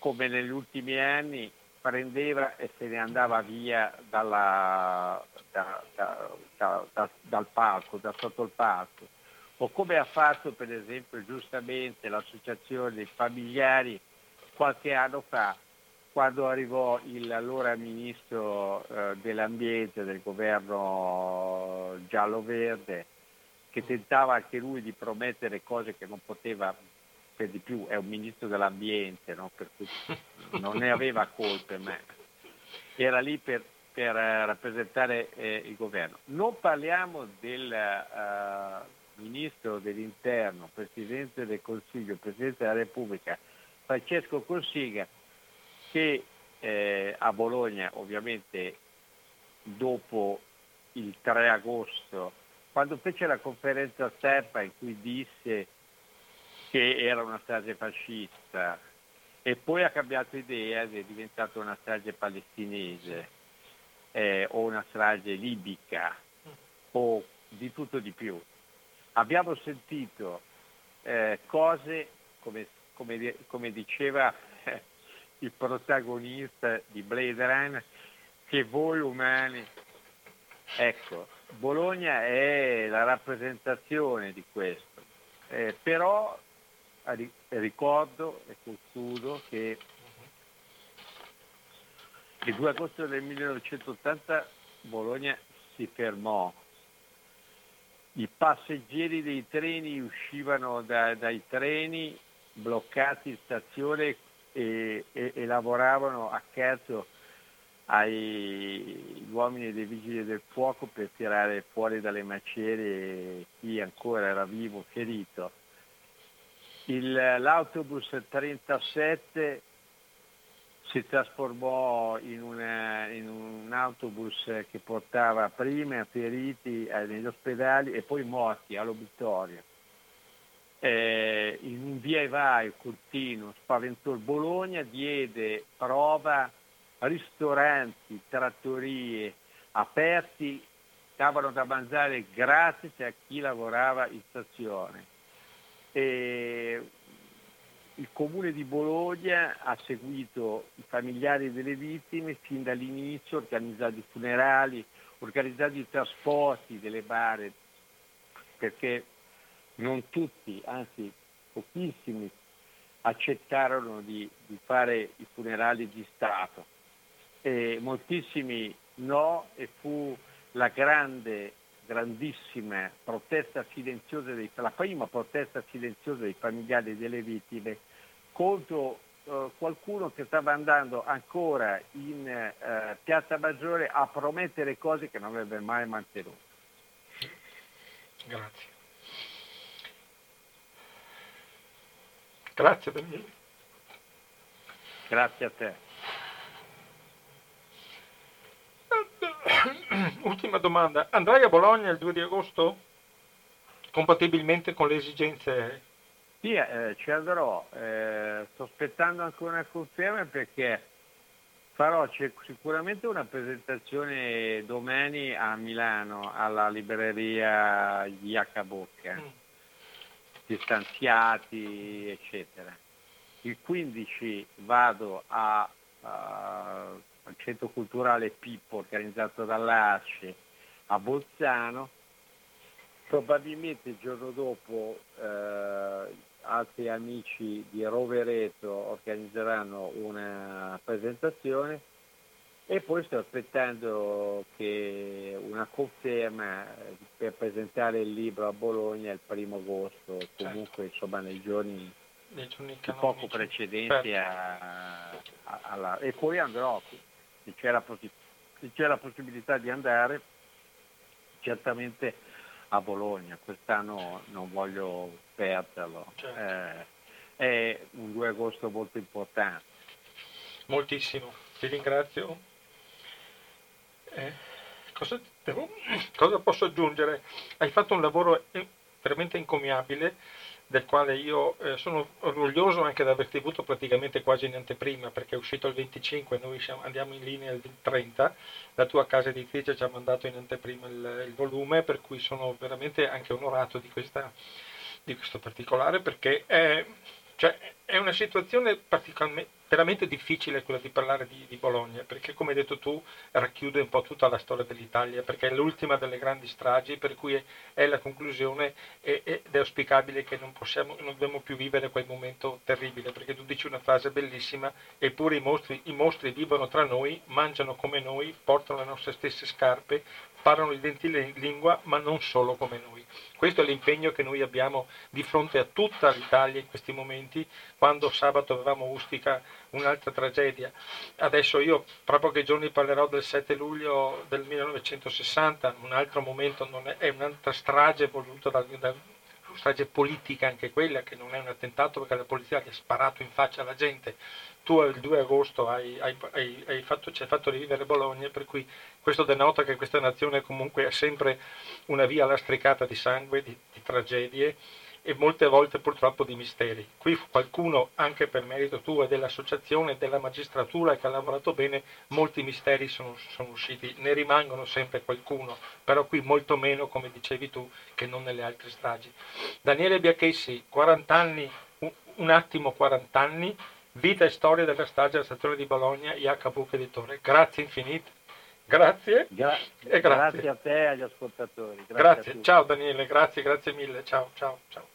[0.00, 1.48] come negli ultimi anni,
[1.80, 8.50] prendeva e se ne andava via dalla, da, da, da, dal palco, da sotto il
[8.50, 9.06] palco.
[9.58, 14.00] O come ha fatto per esempio giustamente l'associazione dei familiari
[14.54, 15.56] qualche anno fa,
[16.14, 23.06] quando arrivò il allora ministro eh, dell'ambiente del governo giallo-verde,
[23.70, 26.72] che tentava anche lui di promettere cose che non poteva
[27.34, 29.50] per di più è un ministro dell'ambiente, no?
[29.56, 29.88] per cui
[30.60, 31.98] non ne aveva colpe, ma
[32.94, 36.18] era lì per, per uh, rappresentare eh, il governo.
[36.26, 43.36] Non parliamo del uh, ministro dell'interno, presidente del Consiglio, presidente della Repubblica,
[43.84, 45.08] Francesco Consiga,
[45.94, 46.24] che
[46.58, 48.78] eh, a Bologna ovviamente
[49.62, 50.40] dopo
[50.94, 52.32] il 3 agosto,
[52.72, 55.68] quando fece la conferenza stampa in cui disse
[56.70, 58.76] che era una strage fascista
[59.40, 63.28] e poi ha cambiato idea ed è diventata una strage palestinese
[64.10, 66.16] eh, o una strage libica
[66.90, 68.40] o di tutto di più.
[69.12, 70.40] Abbiamo sentito
[71.02, 72.08] eh, cose,
[72.40, 74.34] come, come, come diceva
[75.44, 77.84] il protagonista di Blade Runner,
[78.46, 79.64] che voi umani,
[80.76, 81.28] ecco,
[81.58, 85.02] Bologna è la rappresentazione di questo,
[85.48, 86.38] eh, però
[87.48, 89.78] ricordo e concludo che
[92.46, 94.48] il 2 agosto del 1980
[94.82, 95.36] Bologna
[95.76, 96.52] si fermò.
[98.16, 102.16] I passeggeri dei treni uscivano da, dai treni
[102.52, 104.16] bloccati in stazione
[104.54, 107.06] e, e, e lavoravano accanto
[107.86, 114.86] agli uomini dei vigili del fuoco per tirare fuori dalle macerie chi ancora era vivo
[114.88, 115.50] ferito
[116.86, 119.62] il, l'autobus 37
[120.90, 128.22] si trasformò in, una, in, un autobus che portava prima feriti negli ospedali e poi
[128.22, 129.62] morti all'obitorio.
[130.84, 136.52] Eh, in un via e vai continuo spaventò il Bologna, diede prova
[136.98, 139.32] ristoranti, trattorie
[139.70, 140.62] aperti,
[141.16, 145.06] davano da mangiare gratis a chi lavorava in stazione.
[145.92, 146.86] E
[147.94, 154.84] il comune di Bologna ha seguito i familiari delle vittime fin dall'inizio, organizzando i funerali,
[155.20, 157.52] organizzando i trasporti delle bare,
[158.58, 159.02] perché
[159.76, 161.12] non tutti, anzi
[161.52, 162.30] pochissimi,
[163.02, 166.66] accettarono di, di fare i funerali di Stato.
[167.42, 170.16] E moltissimi no e fu
[170.52, 171.52] la grande
[171.86, 177.78] grandissima protesta silenziosa, dei, la prima protesta silenziosa dei familiari delle vittime
[178.32, 185.18] contro eh, qualcuno che stava andando ancora in eh, Piazza Maggiore a promettere cose che
[185.18, 186.52] non avrebbe mai mantenuto.
[188.26, 188.73] Grazie.
[192.54, 193.24] Grazie Daniele.
[195.08, 195.74] Grazie a te.
[200.22, 202.76] Ultima domanda, andrai a Bologna il 2 di agosto?
[203.90, 205.82] Compatibilmente con le esigenze?
[206.40, 210.82] Sì, eh, ci andrò, eh, sto aspettando ancora una conferma perché
[211.72, 212.08] farò
[212.44, 219.20] sicuramente una presentazione domani a Milano alla libreria Iaca Bocca,
[220.46, 222.76] distanziati eccetera.
[223.42, 225.68] Il 15 vado a,
[226.00, 226.92] a
[227.24, 230.34] al centro culturale Pippo organizzato dall'ASCE
[230.86, 231.88] a Bolzano.
[233.08, 241.80] Probabilmente il giorno dopo eh, altri amici di Rovereto organizzeranno una presentazione
[242.66, 246.66] e poi sto aspettando che una conferma
[247.16, 250.82] per presentare il libro a Bologna il primo agosto, comunque certo.
[250.82, 251.92] insomma nei giorni,
[252.28, 254.16] nei giorni poco precedenti certo.
[254.16, 255.98] a, a, alla...
[255.98, 256.80] e poi andrò
[257.44, 260.22] se c'è la, se c'è la possibilità di andare,
[261.40, 262.14] certamente
[262.68, 266.12] a Bologna, quest'anno non voglio perderlo.
[266.14, 266.40] Certo.
[266.40, 266.86] Eh,
[267.36, 269.64] è un 2 agosto molto importante.
[270.66, 272.52] Moltissimo, ti ringrazio.
[274.14, 274.32] Eh,
[274.92, 275.68] cosa, devo,
[276.16, 277.22] cosa, posso aggiungere?
[277.56, 278.44] Hai fatto un lavoro
[279.02, 280.16] veramente incommiabile
[280.66, 285.34] del quale io eh, sono orgoglioso anche di averti avuto praticamente quasi in anteprima perché
[285.34, 288.34] è uscito il 25 noi siamo, andiamo in linea il 30
[288.74, 292.56] la tua casa editrice ci ha mandato in anteprima il, il volume per cui sono
[292.58, 294.32] veramente anche onorato di, questa,
[295.02, 296.84] di questo particolare perché è,
[297.36, 302.50] cioè, è una situazione particolarmente veramente difficile quella di parlare di, di, Bologna, perché come
[302.50, 303.02] hai detto tu
[303.32, 307.34] racchiude un po' tutta la storia dell'Italia, perché è l'ultima delle grandi stragi, per cui
[307.34, 307.42] è,
[307.74, 312.60] è la conclusione ed è auspicabile che non, possiamo, non dobbiamo più vivere quel momento
[312.62, 317.20] terribile, perché tu dici una frase bellissima, eppure i mostri, i mostri vivono tra noi,
[317.26, 320.02] mangiano come noi, portano le nostre stesse scarpe,
[320.44, 323.02] parlano i denti in lingua, ma non solo come noi.
[323.38, 328.10] Questo è l'impegno che noi abbiamo di fronte a tutta l'Italia in questi momenti, quando
[328.10, 329.40] sabato avevamo Ustica
[329.70, 330.70] un'altra tragedia.
[331.16, 336.96] Adesso io tra pochi giorni parlerò del 7 luglio del 1960, un altro momento, è,
[336.98, 338.94] è, un'altra strage voluta da, da
[339.56, 343.22] strage politica anche quella, che non è un attentato perché la polizia gli ha sparato
[343.22, 344.16] in faccia alla gente.
[344.62, 346.16] Tu il 2 agosto hai, hai,
[346.66, 348.66] hai fatto, ci hai fatto rivivere Bologna, per cui
[349.00, 351.38] questo denota che questa nazione comunque è sempre
[351.86, 354.56] una via lastricata di sangue, di, di tragedie
[355.06, 356.88] e molte volte purtroppo di misteri.
[356.96, 361.82] Qui qualcuno, anche per merito tuo e dell'associazione e della magistratura che ha lavorato bene,
[362.08, 367.50] molti misteri sono, sono, usciti, ne rimangono sempre qualcuno, però qui molto meno, come dicevi
[367.50, 369.12] tu, che non nelle altre stragi.
[369.60, 371.50] Daniele Biachessi, 40 anni,
[372.14, 373.54] un attimo 40 anni,
[373.92, 377.18] vita e storia della strage della stazione di Bologna, IH Editore.
[377.20, 378.10] Grazie infinite.
[378.64, 379.26] Grazie.
[379.28, 380.00] Gra- grazie.
[380.00, 380.48] grazie.
[380.48, 381.84] a te e agli ascoltatori.
[381.86, 382.22] Grazie.
[382.22, 382.42] grazie.
[382.42, 384.02] Ciao Daniele, grazie, grazie mille.
[384.02, 384.93] Ciao, ciao, ciao.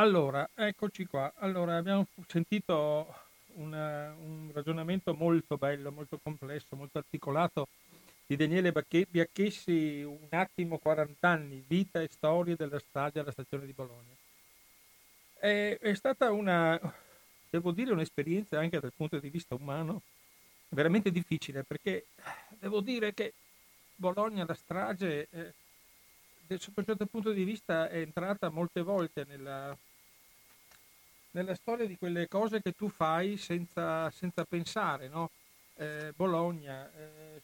[0.00, 1.32] Allora, eccoci qua.
[1.38, 3.12] Allora, abbiamo sentito
[3.54, 7.66] una, un ragionamento molto bello, molto complesso, molto articolato
[8.24, 8.72] di Daniele
[9.08, 14.14] Biacchessi, Un attimo 40 anni, vita e storie della strage alla stazione di Bologna.
[15.34, 16.78] È, è stata una,
[17.50, 20.02] devo dire, un'esperienza anche dal punto di vista umano
[20.68, 22.06] veramente difficile perché
[22.60, 23.32] devo dire che
[23.96, 25.54] Bologna, la strage, eh,
[26.56, 29.76] sotto un certo punto di vista è entrata molte volte nella,
[31.38, 35.30] nella storia di quelle cose che tu fai senza, senza pensare, no?
[35.76, 37.40] Eh, Bologna, eh,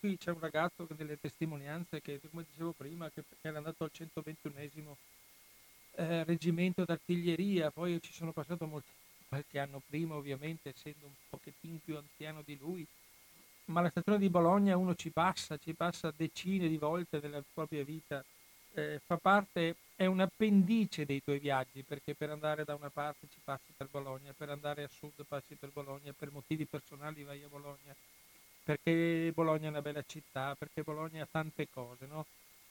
[0.00, 3.90] qui c'è un ragazzo che delle testimonianze che, come dicevo prima, che, era andato al
[3.92, 4.96] 121
[5.92, 8.90] eh, reggimento d'artiglieria, poi ci sono passato molti,
[9.28, 12.84] qualche anno prima ovviamente, essendo un pochettino più anziano di lui,
[13.66, 17.84] ma la stazione di Bologna uno ci passa, ci passa decine di volte nella propria
[17.84, 18.24] vita,
[18.76, 23.26] eh, fa parte, è un appendice dei tuoi viaggi, perché per andare da una parte
[23.30, 27.42] ci passi per Bologna, per andare a sud passi per Bologna, per motivi personali vai
[27.42, 27.94] a Bologna,
[28.62, 32.26] perché Bologna è una bella città, perché Bologna ha tante cose, no?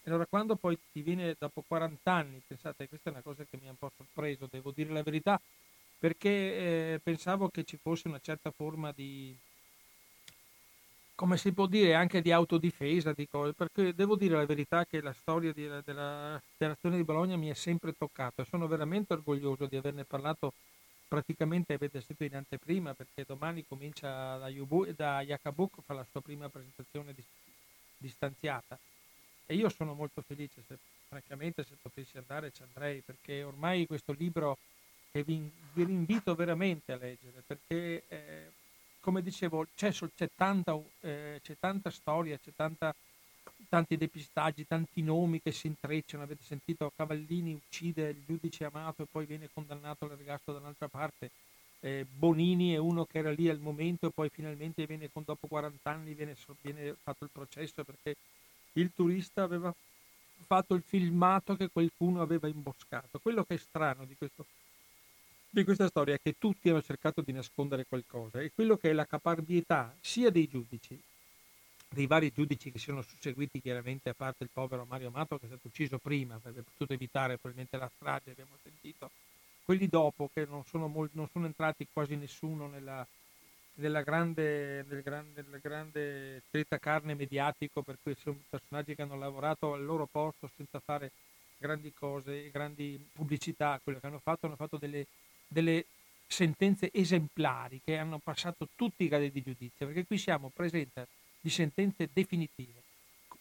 [0.06, 3.68] Allora quando poi ti viene dopo 40 anni, pensate, questa è una cosa che mi
[3.68, 5.41] ha un po' sorpreso, devo dire la verità,
[5.97, 9.36] perché eh, pensavo che ci fosse una certa forma di,
[11.16, 15.01] come si può dire, anche di autodifesa, di cose, perché devo dire la verità che
[15.01, 18.43] la storia di, della Federazione di Bologna mi è sempre toccata.
[18.43, 20.53] Sono veramente orgoglioso di averne parlato
[21.07, 26.22] praticamente, avete sentito in anteprima, perché domani comincia da, Yubu, da Yakabuk, fa la sua
[26.22, 27.16] prima presentazione
[27.97, 28.78] distanziata.
[29.45, 34.11] E io sono molto felice, se, francamente se potessi andare ci andrei, perché ormai questo
[34.11, 34.57] libro
[35.11, 38.03] che vi, vi invito veramente a leggere, perché...
[38.09, 38.63] Eh,
[39.06, 42.91] come dicevo, c'è, c'è, tanta, eh, c'è tanta, storia, c'è tanta,
[43.70, 46.24] tanti depistaggi, tanti nomi che si intrecciano.
[46.24, 51.30] Avete sentito Cavallini uccide il giudice amato e poi viene condannato all'ergastolo da un'altra parte.
[51.82, 55.88] Eh, Bonini è uno che era lì al momento e poi finalmente viene, dopo 40
[55.88, 58.16] anni viene, viene fatto il processo perché
[58.74, 59.72] il turista aveva
[60.47, 63.20] fatto il filmato che qualcuno aveva imboscato.
[63.20, 64.47] Quello che è strano di questo
[65.56, 68.93] di questa storia è che tutti hanno cercato di nascondere qualcosa e quello che è
[68.93, 71.01] la caparbietà sia dei giudici,
[71.88, 75.45] dei vari giudici che si sono susseguiti chiaramente a parte il povero Mario Amato che
[75.45, 79.12] è stato ucciso prima, avrebbe potuto evitare probabilmente la strage, abbiamo sentito,
[79.64, 83.08] quelli dopo che non sono, molti, non sono entrati quasi nessuno nella,
[83.76, 86.41] nella grande, nel grande, nel grande
[86.82, 91.12] carne mediatico, per cui sono personaggi che hanno lavorato al loro posto senza fare
[91.58, 95.08] grandi cose, grandi pubblicità, quello che hanno fatto, hanno fatto delle
[95.48, 95.86] delle
[96.28, 101.02] sentenze esemplari che hanno passato tutti i gradi di giudizio, perché qui siamo presenti
[101.39, 102.82] di sentenze definitive,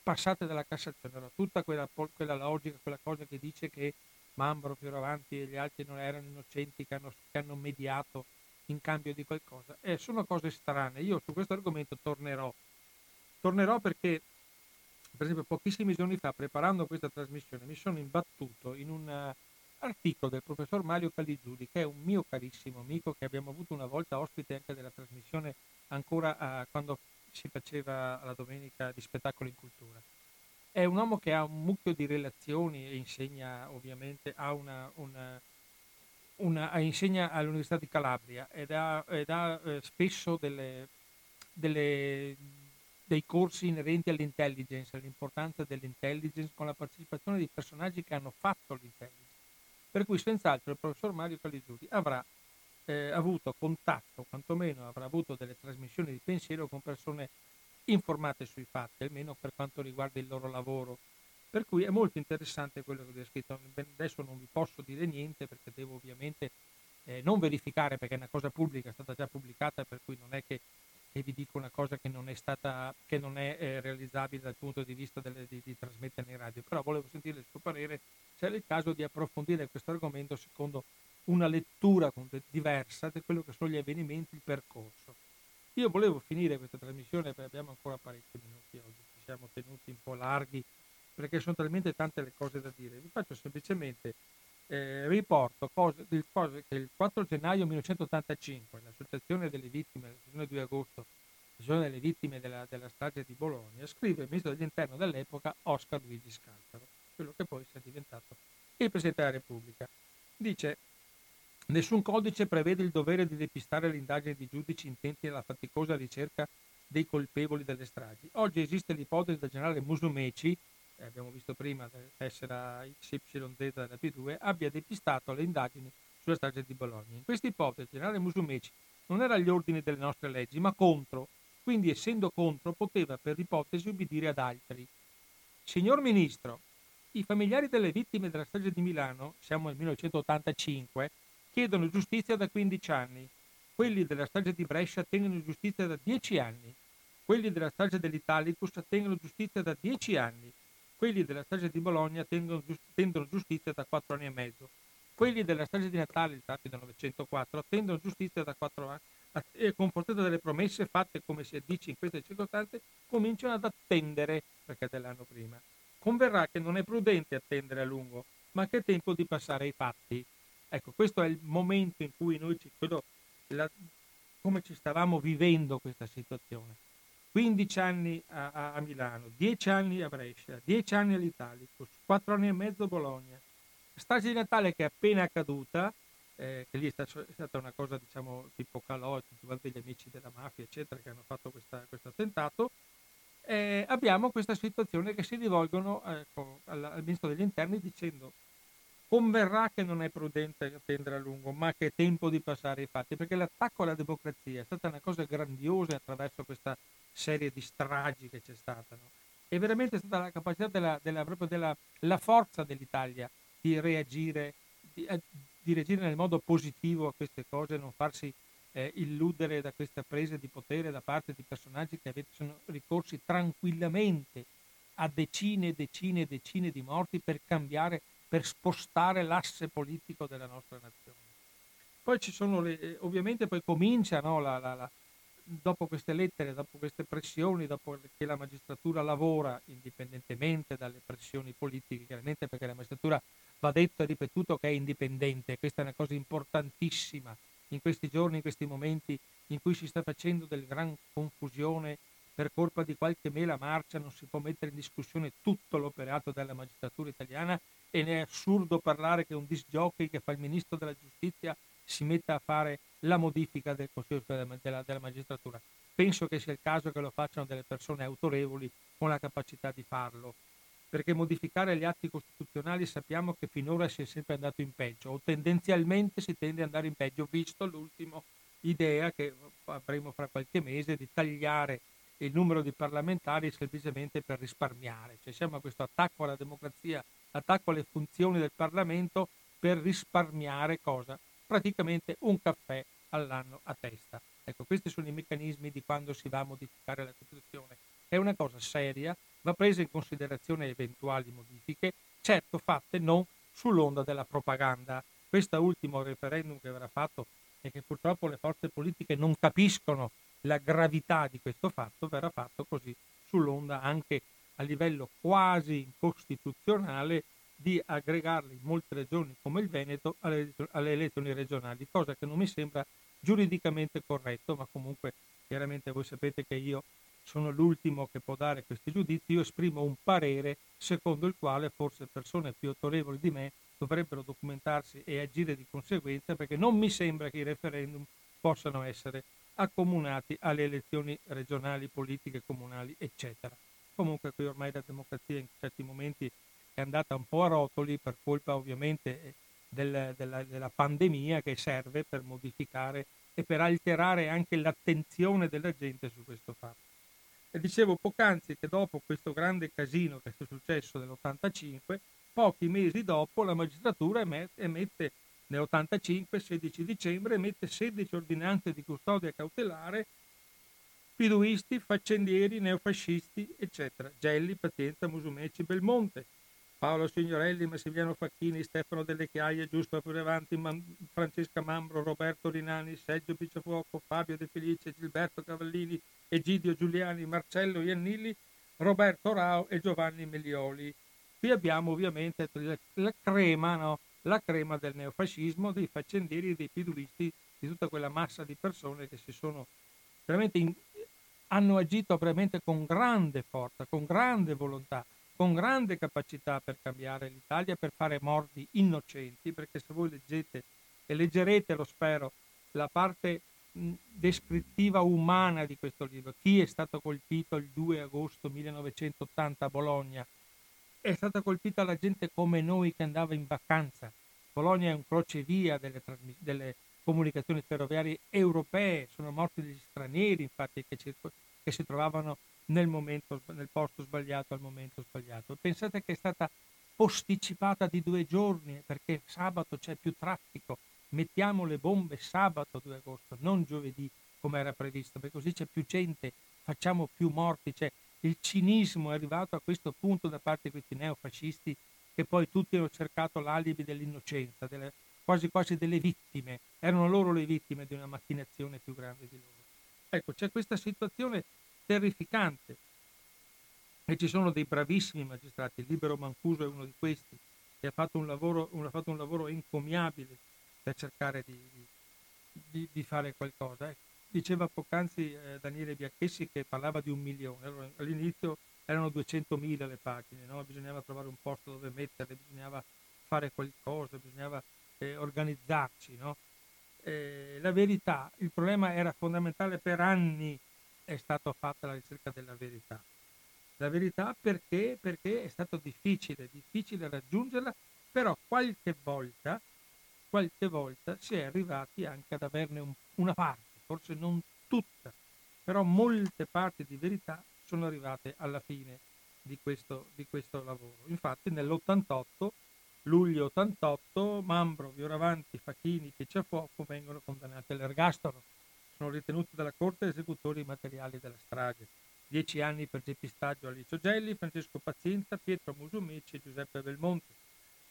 [0.03, 1.17] passate dalla Cassazione.
[1.17, 3.95] Allora, tutta quella, quella, logica, quella cosa che dice che
[4.35, 8.25] Mambro più avanti e gli altri non erano innocenti che hanno, che hanno mediato
[8.67, 9.77] in cambio di qualcosa.
[9.81, 11.03] Eh, sono cose strane.
[11.03, 12.53] Io su questo argomento tornerò.
[13.41, 14.23] Tornerò perché,
[15.17, 19.35] per esempio, pochissimi giorni fa, preparando questa trasmissione, mi sono imbattuto in un uh,
[19.85, 23.87] articolo del professor Mario Caligiuri, che è un mio carissimo amico che abbiamo avuto una
[23.87, 25.55] volta ospite anche della trasmissione
[25.89, 26.99] ancora uh, quando
[27.31, 30.01] si faceva la domenica di spettacolo in cultura.
[30.71, 35.41] È un uomo che ha un mucchio di relazioni e insegna ovviamente a una, una,
[36.37, 40.89] una insegna all'Università di Calabria ed ha, ed ha eh, spesso delle,
[41.53, 42.37] delle,
[43.05, 49.24] dei corsi inerenti all'intelligence, all'importanza dell'intelligence con la partecipazione di personaggi che hanno fatto l'intelligence.
[49.95, 52.25] Per cui senz'altro il professor Mario Caligiuri avrà
[52.87, 57.29] eh, avuto contatto, quantomeno avrà avuto delle trasmissioni di pensiero con persone
[57.85, 60.99] informate sui fatti, almeno per quanto riguarda il loro lavoro.
[61.49, 63.57] Per cui è molto interessante quello che vi ho scritto.
[63.73, 66.51] Adesso non vi posso dire niente perché devo ovviamente
[67.05, 70.35] eh, non verificare perché è una cosa pubblica, è stata già pubblicata, per cui non
[70.35, 70.59] è che,
[71.15, 74.57] che vi dico una cosa che non è, stata, che non è eh, realizzabile dal
[74.59, 76.61] punto di vista delle, di, di trasmettere in radio.
[76.69, 78.01] Però volevo sentire il suo parere
[78.35, 80.83] se era il caso di approfondire questo argomento secondo
[81.27, 82.13] una lettura
[82.51, 85.15] diversa di quello che sono gli avvenimenti, il percorso.
[85.75, 90.03] Io volevo finire questa trasmissione perché abbiamo ancora parecchi minuti oggi, ci siamo tenuti un
[90.03, 90.65] po' larghi
[91.15, 92.99] perché sono talmente tante le cose da dire.
[92.99, 94.15] Vi faccio semplicemente
[94.67, 101.05] eh, riporto cose, cose, che il 4 gennaio 1985 l'associazione delle vittime, l'associazione 2 agosto,
[101.57, 106.31] l'associazione delle vittime della, della strage di Bologna, scrive il ministro dell'interno dell'epoca Oscar Luigi
[106.31, 108.37] Scalfaro, quello che poi sia diventato
[108.77, 109.89] il Presidente della Repubblica.
[110.37, 110.79] Dice
[111.67, 116.47] Nessun codice prevede il dovere di depistare le indagini di giudici intenti alla faticosa ricerca
[116.87, 118.29] dei colpevoli delle stragi.
[118.33, 120.57] Oggi esiste l'ipotesi del generale Musumeci,
[120.99, 125.91] abbiamo visto prima tessera XYZ della P2, abbia depistato le indagini
[126.21, 127.15] sulla strage di Bologna.
[127.15, 128.71] In questa ipotesi il generale Musumeci
[129.07, 131.29] non era agli ordini delle nostre leggi, ma contro,
[131.63, 134.87] quindi essendo contro poteva per ipotesi ubbidire ad altri.
[135.63, 136.61] Signor Ministro,
[137.13, 141.11] i familiari delle vittime della strage di Milano, siamo nel 1985,
[141.53, 143.29] chiedono giustizia da 15 anni.
[143.75, 146.75] Quelli della strage di Brescia attengono giustizia da 10 anni.
[147.25, 150.53] Quelli della strage dell'Italicus attengono giustizia da 10 anni.
[151.05, 154.71] Quelli della strage di Bologna attendono, giustizia da 4 anni e mezzo.
[155.15, 159.01] Quelli della strage di Natale, il tratti del 904, attendono giustizia da 4 anni
[159.53, 164.89] e confortato delle promesse fatte, come si dice in queste circostanze, cominciano ad attendere, perché
[164.91, 165.61] dell'anno prima.
[165.99, 169.75] Converrà che non è prudente attendere a lungo, ma che è tempo di passare ai
[169.77, 170.25] fatti.
[170.71, 173.03] Ecco, questo è il momento in cui noi ci, quello,
[173.49, 173.69] la,
[174.41, 176.77] come ci stavamo vivendo questa situazione.
[177.35, 182.47] 15 anni a, a, a, Milano, 10 anni a Brescia, 10 anni all'Italicus, 4 anni
[182.47, 183.37] e mezzo a Bologna.
[183.97, 185.93] Strage di Natale che è appena accaduta,
[186.37, 190.11] eh, che lì è, stato, è, stata una cosa diciamo tipo Calò, tutti gli amici
[190.11, 192.71] della mafia eccetera che hanno fatto questo attentato,
[193.41, 198.33] eh, abbiamo questa situazione che si rivolgono ecco, al, al Ministro degli Interni dicendo
[199.09, 202.89] converrà che non è prudente attendere a lungo, ma che è tempo di passare ai
[202.91, 206.77] fatti, perché l'attacco alla democrazia è stata una cosa grandiosa attraverso questa
[207.13, 208.97] serie di stragi che c'è stata.
[208.97, 209.11] No?
[209.49, 213.31] E veramente è stata la capacità della, della, proprio della la forza dell'Italia
[213.61, 214.55] di reagire,
[214.93, 215.21] di, eh,
[215.61, 218.33] di, reagire nel modo positivo a queste cose, non farsi
[218.73, 224.45] eh, illudere da questa presa di potere da parte di personaggi che sono ricorsi tranquillamente
[224.95, 228.03] a decine e decine e decine di morti per cambiare
[228.35, 231.19] per spostare l'asse politico della nostra nazione.
[232.03, 234.91] Poi ci sono le, eh, ovviamente poi comincia no, la, la, la,
[235.45, 242.07] dopo queste lettere, dopo queste pressioni, dopo che la magistratura lavora indipendentemente dalle pressioni politiche,
[242.07, 243.23] chiaramente perché la magistratura
[243.61, 247.37] va detto e ripetuto che è indipendente, questa è una cosa importantissima
[247.69, 249.17] in questi giorni, in questi momenti
[249.49, 251.99] in cui si sta facendo del gran confusione
[252.35, 256.53] per colpa di qualche mela marcia non si può mettere in discussione tutto l'operato della
[256.53, 257.59] magistratura italiana
[257.91, 262.03] e ne è assurdo parlare che un disc che fa il ministro della giustizia si
[262.03, 265.61] metta a fare la modifica del Consiglio della magistratura.
[265.95, 268.69] Penso che sia il caso che lo facciano delle persone autorevoli
[268.99, 270.35] con la capacità di farlo,
[270.89, 275.21] perché modificare gli atti costituzionali sappiamo che finora si è sempre andato in peggio, o
[275.23, 278.21] tendenzialmente si tende ad andare in peggio, visto l'ultima
[278.61, 279.35] idea che
[279.67, 281.81] avremo fra qualche mese di tagliare
[282.27, 285.19] il numero di parlamentari semplicemente per risparmiare.
[285.23, 291.19] Cioè siamo a questo attacco alla democrazia attacco alle funzioni del Parlamento per risparmiare cosa?
[291.47, 294.21] Praticamente un caffè all'anno a testa.
[294.45, 297.77] Ecco, questi sono i meccanismi di quando si va a modificare la Costituzione.
[298.09, 304.25] È una cosa seria, va presa in considerazione eventuali modifiche, certo fatte non sull'onda della
[304.25, 305.03] propaganda.
[305.29, 307.27] Questo ultimo referendum che verrà fatto
[307.61, 310.11] e che purtroppo le forze politiche non capiscono
[310.45, 312.95] la gravità di questo fatto, verrà fatto così
[313.27, 314.23] sull'onda anche
[314.57, 317.25] a livello quasi costituzionale
[317.57, 322.37] di aggregarli in molte regioni come il Veneto alle, alle elezioni regionali, cosa che non
[322.37, 322.85] mi sembra
[323.19, 325.13] giuridicamente corretto, ma comunque
[325.47, 326.83] chiaramente voi sapete che io
[327.23, 332.07] sono l'ultimo che può dare questi giudizi, io esprimo un parere secondo il quale forse
[332.07, 337.31] persone più autorevoli di me dovrebbero documentarsi e agire di conseguenza perché non mi sembra
[337.31, 338.05] che i referendum
[338.41, 339.25] possano essere
[339.55, 343.55] accomunati alle elezioni regionali, politiche, comunali, eccetera.
[343.95, 346.31] Comunque qui ormai la democrazia in certi momenti
[346.75, 349.35] è andata un po' a rotoli per colpa ovviamente
[349.69, 356.11] del, della, della pandemia che serve per modificare e per alterare anche l'attenzione della gente
[356.15, 356.83] su questo fatto.
[357.51, 361.99] E dicevo poc'anzi che dopo questo grande casino che è successo nell'85,
[362.33, 364.21] pochi mesi dopo la magistratura
[364.57, 365.13] emette
[365.47, 370.07] nell'85, 16 dicembre, emette 16 ordinanze di custodia cautelare,
[371.17, 374.11] piduisti, faccendieri, neofascisti, eccetera.
[374.19, 376.27] Gelli, Pazienza, Musumeci, Belmonte,
[376.77, 380.61] Paolo Signorelli, Massimiliano Facchini, Stefano Delle Chiaie, Giusto Avanti,
[381.13, 388.35] Francesca Mambro, Roberto Rinani, Sergio Picciafuoco, Fabio De Felice, Gilberto Cavallini, Egidio Giuliani, Marcello Iannilli,
[388.79, 390.93] Roberto Rao e Giovanni Melioli.
[391.39, 392.49] Qui abbiamo ovviamente
[392.95, 393.99] la crema, no?
[394.27, 399.17] La crema del neofascismo, dei faccendieri, dei piduisti, di tutta quella massa di persone che
[399.17, 399.67] si sono
[400.25, 400.73] veramente in,
[401.49, 405.05] hanno agito veramente con grande forza, con grande volontà,
[405.37, 410.63] con grande capacità per cambiare l'Italia, per fare morti innocenti, perché se voi leggete
[411.07, 412.33] e leggerete, lo spero,
[412.73, 419.65] la parte descrittiva umana di questo libro, chi è stato colpito il 2 agosto 1980
[419.65, 420.27] a Bologna,
[421.05, 424.11] è stata colpita la gente come noi che andava in vacanza.
[424.55, 426.01] Bologna è un crocevia delle,
[426.39, 431.15] delle comunicazioni ferroviarie europee, sono morti degli stranieri infatti che, ci,
[431.63, 435.59] che si trovavano nel, momento, nel posto sbagliato al momento sbagliato.
[435.61, 436.49] Pensate che è stata
[436.97, 440.79] posticipata di due giorni perché sabato c'è più traffico,
[441.11, 444.09] mettiamo le bombe sabato 2 agosto, non giovedì
[444.41, 446.33] come era previsto, perché così c'è più gente,
[446.63, 447.93] facciamo più morti, cioè
[448.27, 451.77] il cinismo è arrivato a questo punto da parte di questi neofascisti
[452.15, 454.93] che poi tutti hanno cercato l'alibi dell'innocenza, delle,
[455.25, 459.53] quasi quasi delle vittime, erano loro le vittime di una macchinazione più grande di loro.
[460.09, 461.45] Ecco, c'è questa situazione
[461.85, 462.77] terrificante
[464.05, 467.37] e ci sono dei bravissimi magistrati, Libero Mancuso è uno di questi,
[467.81, 470.37] che ha fatto un lavoro, ha fatto un lavoro encomiabile
[470.83, 471.59] per cercare di,
[472.53, 473.91] di, di fare qualcosa.
[473.91, 474.14] Ecco.
[474.35, 477.67] Diceva poc'anzi eh, Daniele Biacchessi che parlava di un milione.
[477.67, 480.65] Allora, all'inizio erano 200.000 le pagine, no?
[480.65, 482.83] bisognava trovare un posto dove metterle, bisognava
[483.29, 484.61] fare qualcosa, bisognava
[484.99, 486.17] eh, organizzarci.
[486.17, 486.37] No?
[487.05, 490.59] Eh, la verità, il problema era fondamentale per anni,
[491.05, 493.01] è stata fatta la ricerca della verità.
[493.77, 494.99] La verità perché?
[495.01, 497.73] Perché è stato difficile, difficile raggiungerla,
[498.11, 499.61] però qualche volta,
[500.29, 505.13] qualche volta si è arrivati anche ad averne un, una parte forse non tutta,
[505.63, 508.99] però molte parti di verità sono arrivate alla fine
[509.43, 510.97] di questo, di questo lavoro.
[511.07, 512.49] Infatti nell'88,
[513.03, 518.43] luglio 88, Mambro, Vioravanti, Facchini, Picciafuoco vengono condannati all'ergastolo.
[518.97, 521.87] Sono ritenuti dalla Corte esecutori materiali della strage.
[522.27, 527.44] Dieci anni per depistaggio a Licio Gelli, Francesco Pazienza, Pietro Musumeci e Giuseppe Belmonte.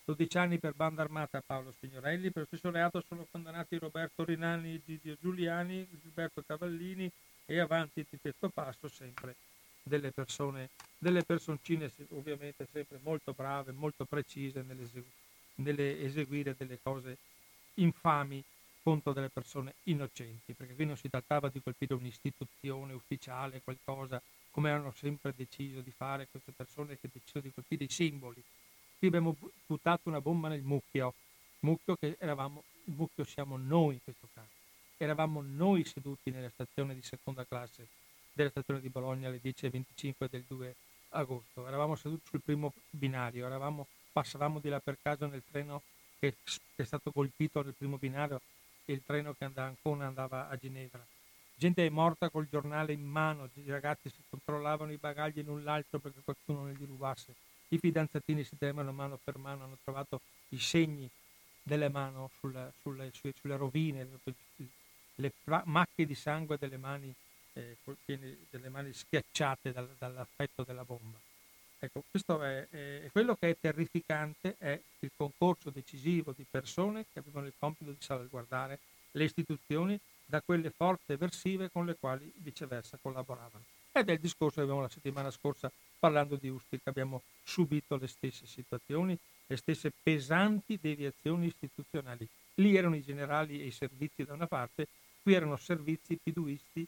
[0.06, 4.82] 12 anni per banda armata Paolo Spignorelli, per lo stesso reato sono condannati Roberto Rinani,
[4.86, 7.10] Gidio Giuliani, Gilberto Cavallini
[7.45, 9.36] e avanti di questo passo sempre
[9.82, 15.12] delle persone, delle personcine ovviamente sempre molto brave, molto precise nell'esegu-
[15.56, 17.18] nell'eseguire delle cose
[17.76, 18.43] infami
[18.82, 24.72] contro delle persone innocenti, perché qui non si trattava di colpire un'istituzione ufficiale, qualcosa come
[24.72, 28.43] hanno sempre deciso di fare queste persone che decidono di colpire i simboli,
[29.04, 29.36] Qui abbiamo
[29.66, 31.14] buttato una bomba nel mucchio,
[31.60, 34.47] mucchio che eravamo, il mucchio siamo noi in questo caso.
[34.95, 37.86] Eravamo noi seduti nella stazione di seconda classe
[38.32, 40.76] della stazione di Bologna alle 10.25 del 2
[41.10, 41.68] agosto.
[41.68, 45.82] Eravamo seduti sul primo binario, eravamo, passavamo di là per caso nel treno
[46.18, 48.39] che, che è stato colpito nel primo binario
[48.86, 51.06] e il treno che andava, ancora andava a Ginevra.
[51.56, 55.99] Gente è morta col giornale in mano, i ragazzi si controllavano i bagagli l'un l'altro
[55.99, 57.36] perché qualcuno non li rubasse
[57.70, 61.09] i fidanzatini si tenevano mano per mano, hanno trovato i segni
[61.61, 64.07] delle mani sulla, sulle, sulle, rovine,
[65.16, 65.32] le
[65.64, 67.14] macchie di sangue delle mani,
[67.53, 67.78] eh,
[68.49, 71.18] delle mani schiacciate dal, dall'affetto della bomba.
[71.80, 77.20] Ecco, questo è, è, quello che è terrificante, è il concorso decisivo di persone che
[77.20, 78.80] avevano il compito di salvaguardare
[79.11, 83.66] le istituzioni da quelle forze eversive con le quali viceversa collaboravano.
[83.91, 85.70] Ed è il discorso che abbiamo la settimana scorsa
[86.04, 92.28] parlando di Ustica, abbiamo subito le stesse situazioni, le stesse pesanti deviazioni istituzionali.
[92.56, 94.89] Lì erano i generali e i servizi da una parte,
[95.22, 96.86] qui erano servizi piduisti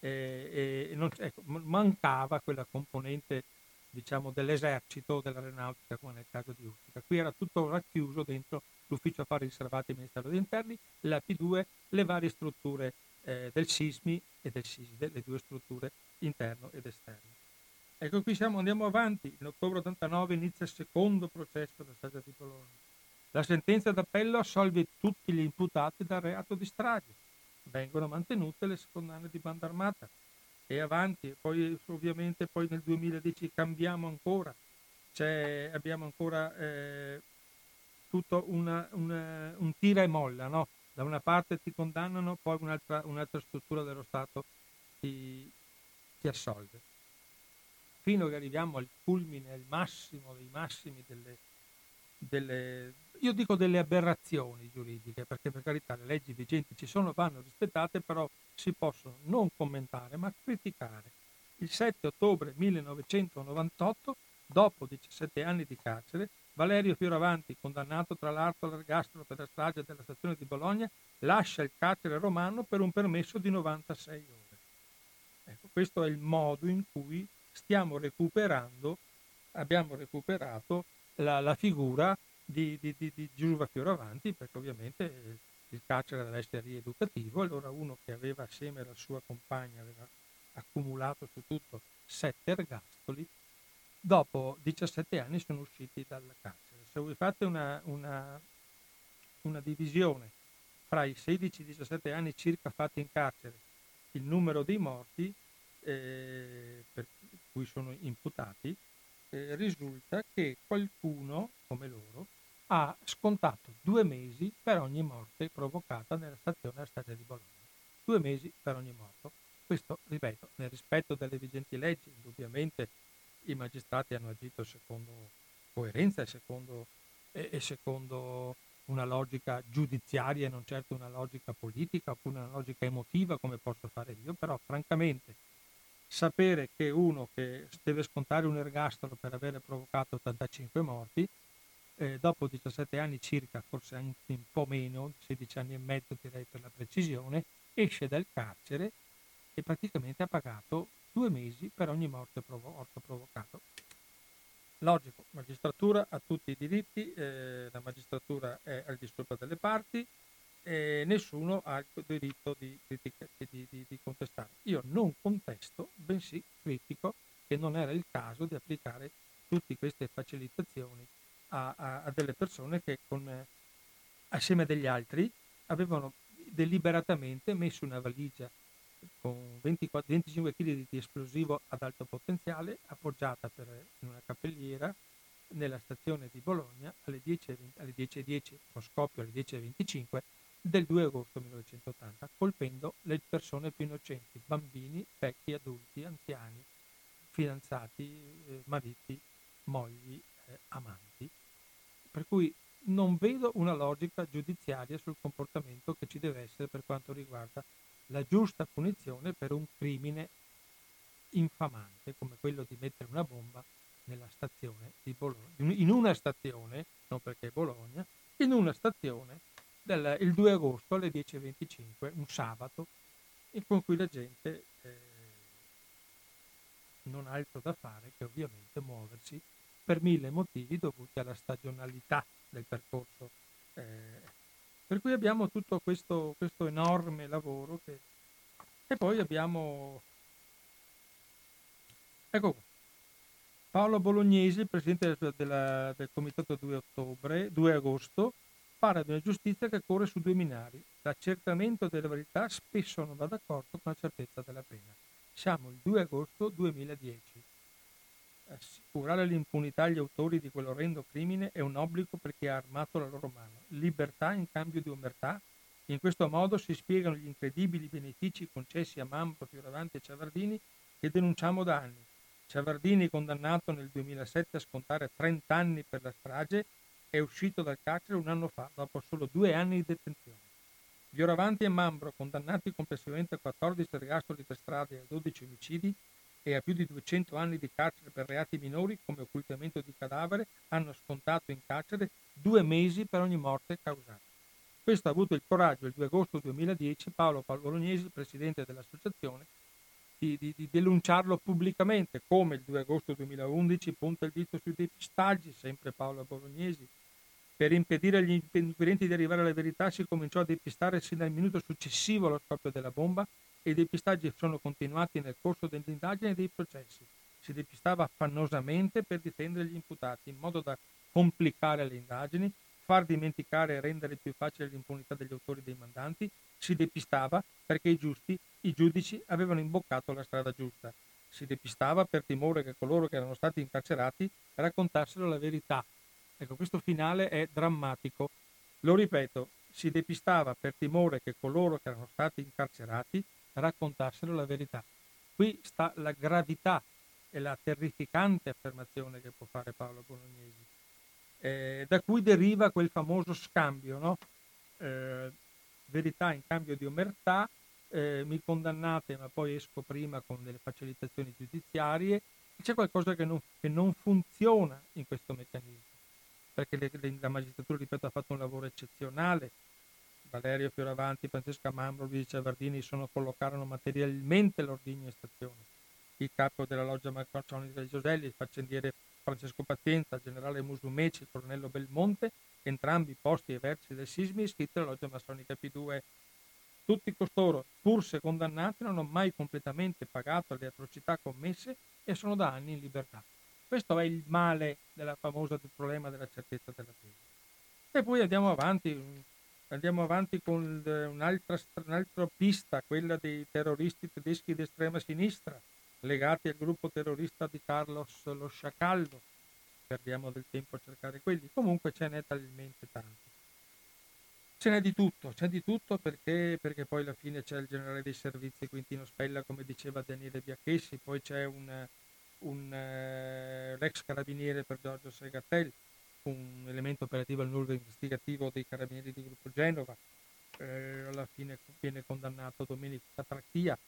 [0.00, 3.42] eh, non, ecco, mancava quella componente
[3.88, 7.00] diciamo, dell'esercito dell'aeronautica come nel caso di Ustica.
[7.06, 12.04] Qui era tutto racchiuso dentro l'ufficio affari riservati del Ministero degli Interni, la P2, le
[12.04, 12.92] varie strutture
[13.22, 17.37] eh, del SISMI e del SISDE, le due strutture interno ed esterno.
[18.00, 19.36] Ecco qui siamo, andiamo avanti.
[19.40, 22.76] In ottobre 89 inizia il secondo processo della strage di Bologna.
[23.32, 27.12] La sentenza d'appello assolve tutti gli imputati dal reato di strage.
[27.64, 30.08] Vengono mantenute le seconde anni di banda armata
[30.66, 31.34] e avanti.
[31.40, 34.54] Poi ovviamente poi nel 2010 cambiamo ancora.
[35.12, 37.20] C'è, abbiamo ancora eh,
[38.08, 40.68] tutto una, una, un tira e molla, no?
[40.92, 44.44] Da una parte ti condannano, poi un'altra, un'altra struttura dello Stato
[45.00, 45.50] ti,
[46.20, 46.87] ti assolve.
[48.08, 51.36] Fino che arriviamo al culmine, al massimo dei massimi delle,
[52.16, 57.42] delle, io dico delle aberrazioni giuridiche, perché per carità le leggi vigenti ci sono, vanno
[57.42, 61.12] rispettate, però si possono non commentare, ma criticare.
[61.56, 69.24] Il 7 ottobre 1998, dopo 17 anni di carcere, Valerio Fioravanti, condannato tra l'altro all'ergastolo
[69.24, 73.50] per la strage della stazione di Bologna, lascia il carcere romano per un permesso di
[73.50, 74.58] 96 ore.
[75.44, 77.28] Ecco, questo è il modo in cui
[77.58, 78.98] stiamo recuperando,
[79.52, 80.84] abbiamo recuperato
[81.16, 85.38] la, la figura di, di, di, di Giuva Fioravanti, perché ovviamente
[85.70, 90.06] il carcere deve essere rieducativo, allora uno che aveva assieme alla sua compagna, aveva
[90.54, 93.26] accumulato su tutto sette ergastoli,
[94.00, 96.82] dopo 17 anni sono usciti dal carcere.
[96.92, 98.40] Se voi fate una, una,
[99.42, 100.30] una divisione
[100.86, 103.66] fra i 16-17 anni circa fatti in carcere
[104.12, 105.32] il numero dei morti
[105.80, 106.57] eh,
[107.52, 108.74] cui sono imputati,
[109.30, 112.26] eh, risulta che qualcuno, come loro,
[112.68, 117.46] ha scontato due mesi per ogni morte provocata nella stazione della strada di Bologna.
[118.04, 119.32] Due mesi per ogni morto.
[119.66, 122.88] Questo, ripeto, nel rispetto delle vigenti leggi, indubbiamente
[123.44, 125.30] i magistrati hanno agito secondo
[125.72, 126.86] coerenza e secondo,
[127.32, 132.86] e, e secondo una logica giudiziaria e non certo una logica politica oppure una logica
[132.86, 135.34] emotiva come posso fare io, però francamente
[136.08, 141.28] sapere che uno che deve scontare un ergastolo per aver provocato 85 morti,
[141.96, 146.46] eh, dopo 17 anni circa, forse anche un po' meno, 16 anni e mezzo direi
[146.50, 147.44] per la precisione,
[147.74, 148.92] esce dal carcere
[149.54, 153.60] e praticamente ha pagato due mesi per ogni morte provo- provocato.
[154.78, 160.06] Logico, magistratura ha tutti i diritti, eh, la magistratura è al di sopra delle parti
[160.68, 162.98] e nessuno ha il diritto di, di,
[163.48, 164.50] di, di contestare.
[164.64, 167.14] Io non contesto, bensì critico
[167.46, 169.10] che non era il caso di applicare
[169.48, 171.06] tutte queste facilitazioni
[171.48, 173.46] a, a, a delle persone che con, eh,
[174.28, 175.30] assieme a degli altri
[175.66, 176.12] avevano
[176.50, 178.50] deliberatamente messo una valigia
[179.22, 183.66] con 24, 25 kg di esplosivo ad alto potenziale appoggiata per,
[184.00, 184.94] in una cappelliera
[185.52, 188.40] nella stazione di Bologna alle 10.10, alle 10.10
[188.70, 190.20] con scoppio alle 10.25
[190.60, 196.62] del 2 agosto 1980, colpendo le persone più innocenti, bambini, vecchi, adulti, anziani,
[197.30, 198.02] fidanzati,
[198.48, 199.18] eh, mariti,
[199.64, 201.28] mogli, eh, amanti.
[202.10, 202.52] Per cui
[202.88, 207.62] non vedo una logica giudiziaria sul comportamento che ci deve essere per quanto riguarda
[208.06, 210.28] la giusta punizione per un crimine
[211.30, 213.62] infamante come quello di mettere una bomba
[214.04, 218.04] nella stazione di Bologna, in una stazione, non perché è Bologna,
[218.36, 219.40] in una stazione
[219.88, 222.86] del, il 2 agosto alle 10.25, un sabato,
[223.52, 224.96] in cui la gente eh,
[227.04, 229.40] non ha altro da fare che ovviamente muoversi
[229.82, 233.30] per mille motivi dovuti alla stagionalità del percorso
[233.74, 234.36] eh,
[234.86, 237.98] per cui abbiamo tutto questo, questo enorme lavoro che...
[238.86, 240.02] e poi abbiamo...
[242.30, 242.62] Ecco qua.
[243.70, 248.32] Paolo Bolognesi, presidente del, della, del comitato 2, ottobre, 2 agosto,
[248.78, 250.82] parla di una giustizia che corre su due binari.
[251.02, 254.94] L'accertamento della verità spesso non va d'accordo con la certezza della pena.
[255.32, 257.42] Siamo il 2 agosto 2010
[258.48, 263.06] assicurare l'impunità agli autori di quell'orrendo crimine è un obbligo per chi ha armato la
[263.06, 263.62] loro mano.
[263.68, 265.40] Libertà in cambio di omertà.
[265.86, 270.60] In questo modo si spiegano gli incredibili benefici concessi a Mambro, Fioravanti e Ciavardini
[270.98, 272.04] che denunciamo da anni.
[272.46, 276.64] Ciavardini, condannato nel 2007 a scontare 30 anni per la strage,
[277.10, 280.38] è uscito dal carcere un anno fa, dopo solo due anni di detenzione.
[281.10, 285.94] Fioravanti e Mambro, condannati complessivamente a 14 ergastoli per strade e a 12 omicidi
[286.42, 290.46] e a più di 200 anni di carcere per reati minori come occultamento di cadavere,
[290.68, 294.20] hanno scontato in carcere due mesi per ogni morte causata.
[294.82, 299.44] Questo ha avuto il coraggio il 2 agosto 2010 Paolo Bolognesi, presidente dell'associazione,
[300.18, 305.52] di, di, di, denunciarlo pubblicamente, come il 2 agosto 2011 punta il dito sui depistaggi,
[305.52, 306.86] sempre Paolo Bolognesi.
[307.58, 311.60] Per impedire agli inquirenti di arrivare alla verità si cominciò a depistare sin dal minuto
[311.66, 313.26] successivo allo scoppio della bomba
[313.62, 317.04] e i depistaggi sono continuati nel corso dell'indagine e dei processi.
[317.40, 320.78] Si depistava affannosamente per difendere gli imputati, in modo da
[321.10, 322.48] complicare le indagini,
[322.84, 327.96] far dimenticare e rendere più facile l'impunità degli autori dei mandanti, si depistava perché i
[327.96, 330.94] giusti, i giudici, avevano imboccato la strada giusta.
[331.28, 335.84] Si depistava per timore che coloro che erano stati incarcerati raccontassero la verità.
[336.38, 338.30] Ecco, questo finale è drammatico.
[338.80, 343.22] Lo ripeto, si depistava per timore che coloro che erano stati incarcerati
[343.54, 344.82] raccontassero la verità.
[345.34, 346.82] Qui sta la gravità
[347.30, 350.66] e la terrificante affermazione che può fare Paolo Bolognesi
[351.40, 354.18] eh, da cui deriva quel famoso scambio, no?
[354.78, 355.30] eh,
[355.86, 357.48] verità in cambio di omertà,
[357.90, 362.22] eh, mi condannate ma poi esco prima con delle facilitazioni giudiziarie,
[362.60, 365.87] c'è qualcosa che non, che non funziona in questo meccanismo,
[366.58, 369.52] perché le, le, la magistratura, ripeto, ha fatto un lavoro eccezionale,
[370.22, 375.66] Valerio Fioravanti, Francesca Mambro, Luigi Ciavardini sono, collocarono materialmente l'ordigno in stazione.
[376.16, 381.28] Il capo della loggia Marconi di Gioselli, il faccendiere Francesco Pazienza, il generale Musumeci, il
[381.30, 382.32] colonnello Belmonte,
[382.64, 386.00] entrambi posti ai vertici del sismi iscritti alla loggia massonica P2.
[386.84, 392.34] Tutti costoro, pur se condannati, non hanno mai completamente pagato le atrocità commesse e sono
[392.34, 393.22] da anni in libertà.
[393.68, 397.12] Questo è il male del famoso problema della certezza della pena.
[397.90, 399.22] E poi andiamo avanti,
[399.68, 405.60] andiamo avanti con un'altra, un'altra pista, quella dei terroristi tedeschi di estrema sinistra,
[406.00, 409.20] legati al gruppo terrorista di Carlos lo Sciacallo.
[409.86, 411.50] Perdiamo del tempo a cercare quelli.
[411.52, 413.26] Comunque ce n'è talmente tanti.
[414.56, 418.02] Ce n'è di tutto, c'è di tutto perché, perché poi alla fine c'è il generale
[418.02, 421.86] dei servizi Quintino Spella, come diceva Daniele Biacchessi, poi c'è un,
[422.40, 425.72] un, uh, l'ex carabiniere per Giorgio Segatel,
[426.22, 429.96] un elemento operativo al nulla investigativo dei carabinieri di Gruppo Genova,
[430.58, 433.78] eh, alla fine viene condannato Domenico Catracchia,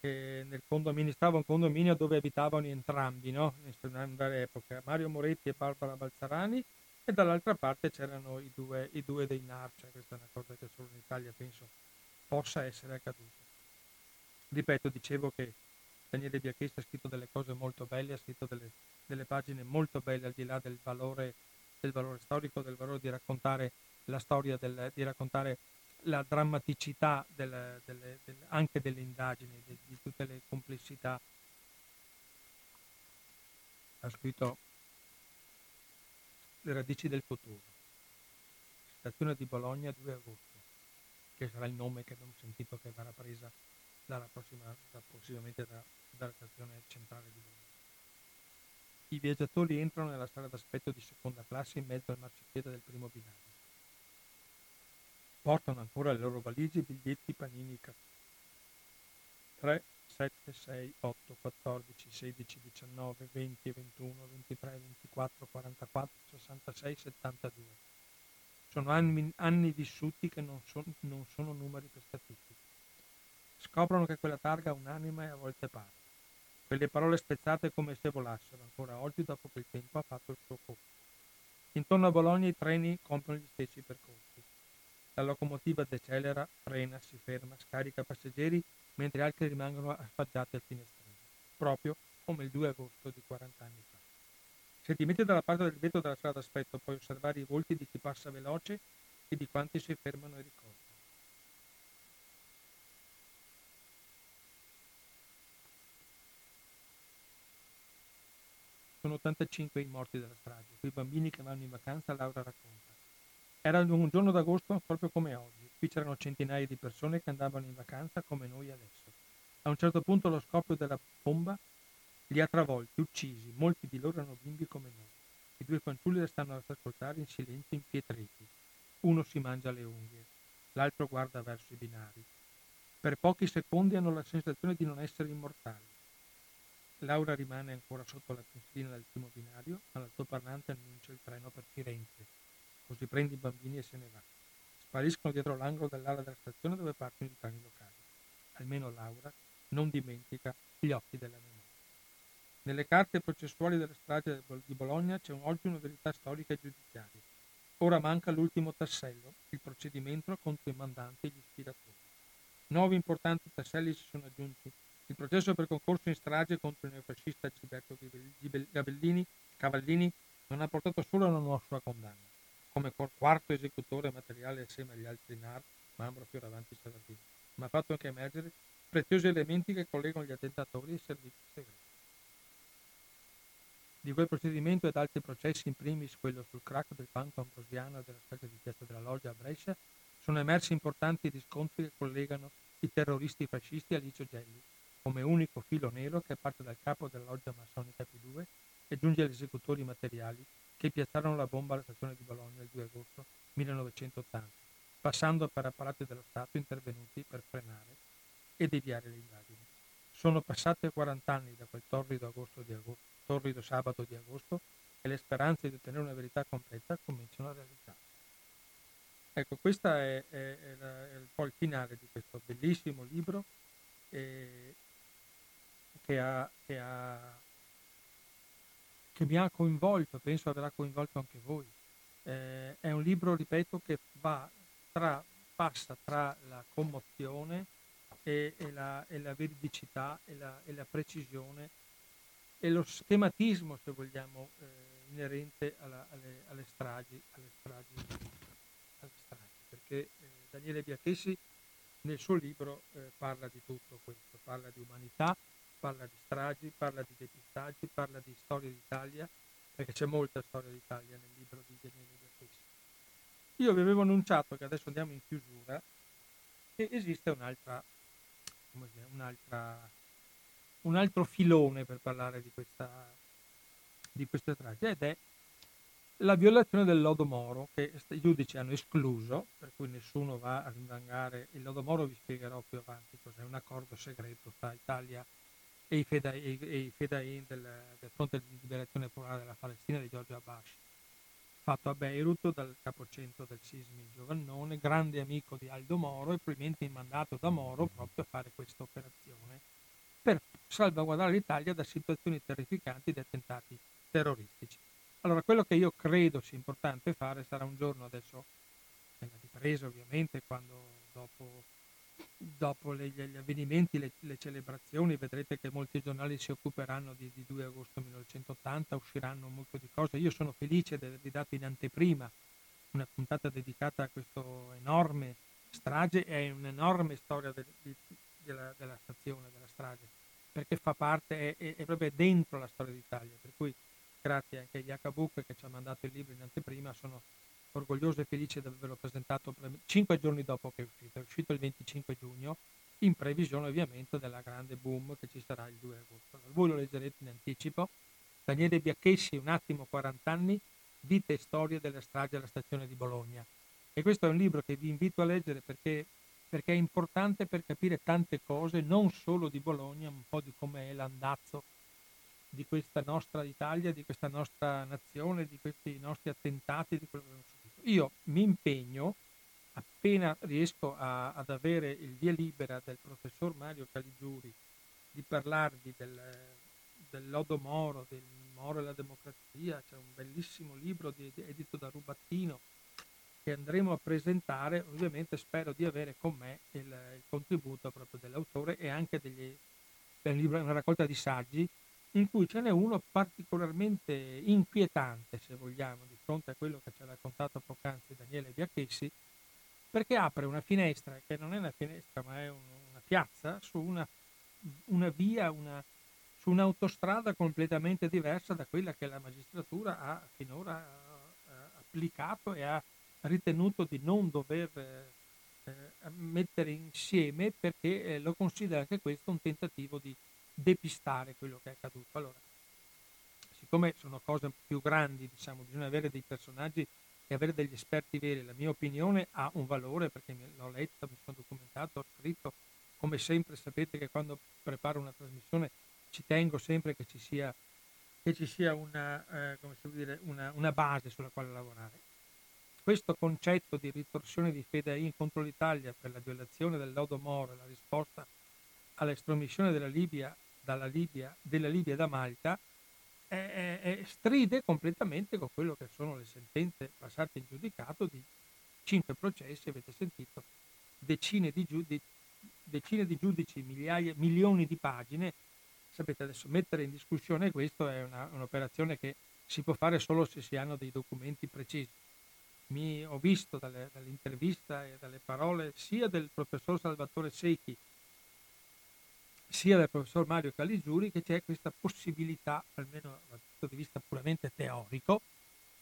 [0.00, 3.54] eh, nel condominio, stava un condominio dove abitavano entrambi, no?
[3.64, 6.62] in varie epoche, Mario Moretti e Barbara Balzarani,
[7.04, 10.54] e dall'altra parte c'erano i due, i due dei NAR, cioè questa è una cosa
[10.54, 11.68] che solo in Italia penso
[12.28, 13.40] possa essere accaduta.
[14.48, 15.52] Ripeto, dicevo che
[16.12, 18.70] Daniele Biachista ha scritto delle cose molto belle, ha scritto delle,
[19.06, 21.32] delle pagine molto belle al di là del valore,
[21.80, 23.72] del valore storico, del valore di raccontare
[24.04, 25.56] la storia, del, di raccontare
[26.02, 28.18] la drammaticità del, del,
[28.48, 31.18] anche delle indagini, di, di, tutte le complessità.
[34.00, 34.58] Ha scritto
[36.60, 37.58] Le radici del futuro,
[38.98, 40.58] stazione di Bologna 2 agosto,
[41.36, 43.50] che sarà il nome che abbiamo sentito che verrà presa
[44.12, 47.60] dalla prossima, da, prossimamente da, dalla stazione centrale di Bologna.
[49.08, 53.08] I viaggiatori entrano nella sala d'aspetto di seconda classe in mezzo al marciapiede del primo
[53.12, 53.50] binario
[55.42, 57.98] portano ancora le loro valigie, biglietti, panini, caffè.
[59.58, 67.64] 3, 7, 6, 8, 14, 16, 19, 20, 21, 23, 24, 44, 66, 72.
[68.68, 72.51] Sono anni, anni vissuti che non, son, non sono numeri per statistiche.
[73.62, 76.00] Scoprono che quella targa ha un'anima e a volte parte.
[76.66, 80.38] Quelle parole spezzate come se volassero ancora oggi dopo che il tempo ha fatto il
[80.44, 80.80] suo corso.
[81.72, 84.42] Intorno a Bologna i treni compiono gli stessi percorsi.
[85.14, 88.60] La locomotiva decelera, frena, si ferma, scarica passeggeri,
[88.94, 91.16] mentre altri rimangono affacciati al finestrino,
[91.56, 93.96] proprio come il 2 agosto di 40 anni fa.
[94.82, 97.86] Se ti metti dalla parte del vetro della strada aspetto, puoi osservare i volti di
[97.90, 98.80] chi passa veloce
[99.28, 100.81] e di quanti si fermano e ricordano.
[109.02, 112.92] Sono 85 i morti della strage, quei bambini che vanno in vacanza, Laura racconta.
[113.60, 115.68] Era un giorno d'agosto proprio come oggi.
[115.76, 119.10] Qui c'erano centinaia di persone che andavano in vacanza come noi adesso.
[119.62, 121.58] A un certo punto lo scoppio della bomba
[122.28, 123.52] li ha travolti, uccisi.
[123.56, 125.08] Molti di loro erano bimbi come noi.
[125.56, 128.46] I due fanciulli restano ad ascoltare in silenzio impietriti.
[129.00, 130.24] Uno si mangia le unghie,
[130.74, 132.22] l'altro guarda verso i binari.
[133.00, 135.91] Per pochi secondi hanno la sensazione di non essere immortali.
[137.04, 141.64] Laura rimane ancora sotto la pensilina del primo binario, ma l'altoparlante annuncia il treno per
[141.72, 142.26] Firenze.
[142.86, 144.20] Così prende i bambini e se ne va.
[144.86, 147.90] Spariscono dietro l'angolo dell'ala della stazione dove partono i treni locali.
[148.54, 149.32] Almeno Laura
[149.68, 151.60] non dimentica gli occhi della memoria.
[152.64, 157.20] Nelle carte processuali della strage di Bologna c'è oggi una verità storica e giudiziaria.
[157.78, 161.94] Ora manca l'ultimo tassello, il procedimento contro i mandanti e gli ispiratori.
[162.68, 164.70] Nuovi importanti tasselli si sono aggiunti.
[165.06, 167.96] Il processo per concorso in strage contro il neofascista Gilberto
[168.70, 169.26] Gabellini,
[169.56, 170.10] Cavallini
[170.48, 172.14] non ha portato solo a una sua condanna,
[172.72, 175.62] come quarto esecutore materiale assieme agli altri NAR,
[175.96, 177.18] Mambro, Fioravanti e Saladini,
[177.56, 178.50] ma ha fatto anche emergere
[178.88, 181.80] preziosi elementi che collegano gli attentatori ai servizi segreti.
[184.00, 188.18] Di quel procedimento ed altri processi, in primis quello sul crack del banco ambrosiano della
[188.24, 189.76] strage di Piazza della Loggia a Brescia,
[190.20, 192.50] sono emersi importanti riscontri che collegano
[192.80, 194.60] i terroristi fascisti a Licio Gelli,
[195.02, 198.44] come unico filo nero che parte dal capo della loggia massonica P2
[198.88, 200.44] e giunge agli esecutori materiali
[200.76, 203.24] che piazzarono la bomba alla stazione di Bologna il 2 agosto
[203.54, 204.48] 1980,
[205.00, 207.96] passando per apparati dello Stato intervenuti per frenare
[208.56, 209.64] e deviare le indagini.
[210.12, 212.32] Sono passate 40 anni da quel torrido
[212.64, 214.60] di agosto torrido sabato di agosto
[215.00, 218.00] e le speranze di ottenere una verità completa cominciano a realizzarsi.
[219.34, 223.44] Ecco, questo è, è, è, è, un po' il finale di questo bellissimo libro
[224.10, 224.74] eh,
[226.04, 227.38] che, ha, che, ha,
[229.12, 231.66] che, mi ha coinvolto, penso avrà coinvolto anche voi.
[232.24, 233.98] Eh, è un libro, ripeto, che
[234.92, 235.22] tra,
[235.54, 237.66] passa tra la commozione
[238.22, 241.70] e, la, la, veridicità e la, e la precisione
[242.58, 244.64] e lo schematismo, se vogliamo, eh,
[245.10, 247.94] inerente alla, alle, alle, stragi, alle, stragi,
[249.00, 250.08] alle stragi, perché eh,
[250.50, 251.36] Daniele Biachessi
[252.02, 255.36] nel suo libro eh, parla di tutto questo, parla di umanità,
[255.82, 259.28] parla di stragi, parla di depistaggi, parla di storia d'Italia,
[259.74, 262.60] perché c'è molta storia d'Italia nel libro di Daniele Biachessi.
[263.56, 265.82] Io vi avevo annunciato che adesso andiamo in chiusura
[266.76, 267.82] e esiste un'altra,
[268.70, 269.90] dire, un'altra
[270.82, 272.88] un altro filone per parlare di questa,
[274.12, 275.16] di questa tragedia ed è
[276.18, 280.70] la violazione del lodo Moro che i giudici hanno escluso, per cui nessuno va a
[280.70, 281.48] rindangare.
[281.52, 285.41] Il lodo Moro vi spiegherò più avanti cos'è un accordo segreto tra Italia e
[285.92, 287.60] e i Fedain del,
[288.00, 290.64] del, Fronte di Liberazione Popolare della Palestina di Giorgio Abbas,
[291.62, 296.88] fatto a Beirut dal capocentro del Sismi Giovannone, grande amico di Aldo Moro e probabilmente
[296.88, 299.60] mandato da Moro proprio a fare questa operazione
[300.22, 303.78] per salvaguardare l'Italia da situazioni terrificanti di attentati
[304.10, 304.78] terroristici.
[305.20, 308.44] Allora, quello che io credo sia importante fare sarà un giorno adesso,
[309.18, 310.72] nella ripresa ovviamente, quando
[311.12, 311.64] dopo,
[312.56, 317.44] dopo le, gli avvenimenti, le, le, celebrazioni, vedrete che molti giornali si occuperanno di, di
[317.46, 320.16] 2 agosto 1980, usciranno molto di cose.
[320.16, 322.30] Io sono felice di avervi dato in anteprima
[322.92, 325.36] una puntata dedicata a questo enorme
[325.70, 327.94] strage a un'enorme storia de, di,
[328.38, 330.06] della, della stazione, della strage,
[330.52, 333.74] perché fa parte, è, è, proprio dentro la storia d'Italia, per cui
[334.20, 337.22] grazie anche agli H-Book che ci ha mandato il libro in anteprima, sono
[337.72, 339.54] orgoglioso e felice di averlo presentato
[339.86, 342.56] cinque giorni dopo che è uscito, è uscito il 25 giugno,
[342.98, 346.40] in previsione ovviamente della grande boom che ci sarà il 2 agosto.
[346.52, 347.88] Voi lo leggerete in anticipo.
[348.44, 350.60] Daniele Biacchessi, un attimo 40 anni,
[351.00, 353.44] vita e storia della strage alla stazione di Bologna.
[353.92, 356.06] E questo è un libro che vi invito a leggere perché
[356.52, 360.52] perché è importante per capire tante cose, non solo di Bologna, ma un po' di
[360.58, 361.62] come è l'andazzo
[362.50, 367.51] di questa nostra Italia, di questa nostra nazione, di questi nostri attentati, di quello che.
[367.84, 369.16] Io mi impegno,
[369.72, 374.52] appena riesco a, ad avere il via libera del professor Mario Caligiuri,
[375.10, 376.20] di parlarvi del,
[377.10, 378.22] del lodo Moro, del
[378.54, 382.60] Moro e la democrazia, c'è un bellissimo libro di, edito da Rubattino,
[383.42, 388.76] che andremo a presentare, ovviamente spero di avere con me il, il contributo proprio dell'autore
[388.76, 391.68] e anche degli, una raccolta di saggi
[392.12, 397.02] in cui ce n'è uno particolarmente inquietante, se vogliamo, di fronte a quello che ci
[397.02, 399.10] ha raccontato poc'anzi Daniele Biachessi,
[399.90, 402.60] perché apre una finestra, che non è una finestra ma è un,
[402.90, 404.06] una piazza, su una,
[404.86, 405.82] una via, una,
[406.38, 412.82] su un'autostrada completamente diversa da quella che la magistratura ha finora ha applicato e ha
[413.22, 419.98] ritenuto di non dover eh, mettere insieme perché eh, lo considera anche questo un tentativo
[419.98, 420.14] di
[420.54, 422.18] depistare quello che è accaduto.
[422.18, 422.38] Allora,
[423.58, 426.86] siccome sono cose più grandi, diciamo, bisogna avere dei personaggi
[427.26, 428.44] e avere degli esperti veri.
[428.44, 432.52] La mia opinione ha un valore perché l'ho letta, mi sono documentato, ho scritto.
[432.98, 435.70] Come sempre sapete che quando preparo una trasmissione
[436.10, 437.52] ci tengo sempre che ci sia,
[438.22, 441.98] che ci sia una, eh, dire, una, una, base sulla quale lavorare.
[442.82, 447.56] Questo concetto di ritorsione di Fedai contro l'Italia per la violazione del lodo Moro e
[447.56, 448.26] la risposta
[449.02, 452.58] all'estromissione della Libia, dalla Libia, della Libia da Malta
[453.26, 458.22] è, è, stride completamente con quello che sono le sentenze passate in giudicato di
[458.84, 460.44] cinque processi, avete sentito,
[460.98, 462.00] decine di, giudici,
[462.62, 465.32] decine di giudici migliaia, milioni di pagine.
[465.90, 469.16] Sapete, adesso mettere in discussione questo è una, un'operazione che
[469.46, 471.90] si può fare solo se si hanno dei documenti precisi.
[472.68, 477.76] Mi, ho visto dalle, dall'intervista e dalle parole sia del professor Salvatore Secchi
[479.52, 484.50] sia del professor Mario Caligiuri che c'è questa possibilità, almeno dal punto di vista puramente
[484.54, 485.20] teorico,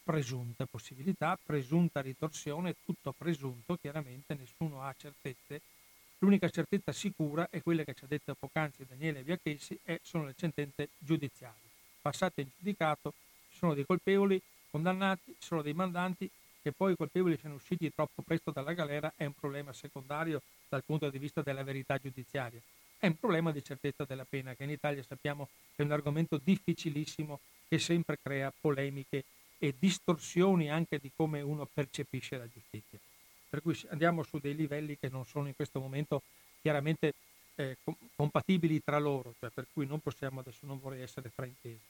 [0.03, 5.61] presunta possibilità, presunta ritorsione, tutto presunto, chiaramente nessuno ha certezze.
[6.19, 10.35] L'unica certezza sicura è quella che ci ha detto poc'anzi Daniele Biachessi e sono le
[10.37, 11.69] sentenze giudiziarie.
[12.01, 13.13] Passate in giudicato,
[13.49, 14.39] ci sono dei colpevoli
[14.69, 16.29] condannati, ci sono dei mandanti,
[16.61, 20.83] che poi i colpevoli siano usciti troppo presto dalla galera è un problema secondario dal
[20.83, 22.61] punto di vista della verità giudiziaria
[23.01, 27.39] è un problema di certezza della pena che in Italia sappiamo è un argomento difficilissimo
[27.67, 29.23] che sempre crea polemiche
[29.57, 32.99] e distorsioni anche di come uno percepisce la giustizia.
[33.49, 36.21] Per cui andiamo su dei livelli che non sono in questo momento
[36.61, 37.15] chiaramente
[37.55, 37.77] eh,
[38.15, 41.81] compatibili tra loro, cioè per cui non possiamo adesso, non vorrei essere fraintesi.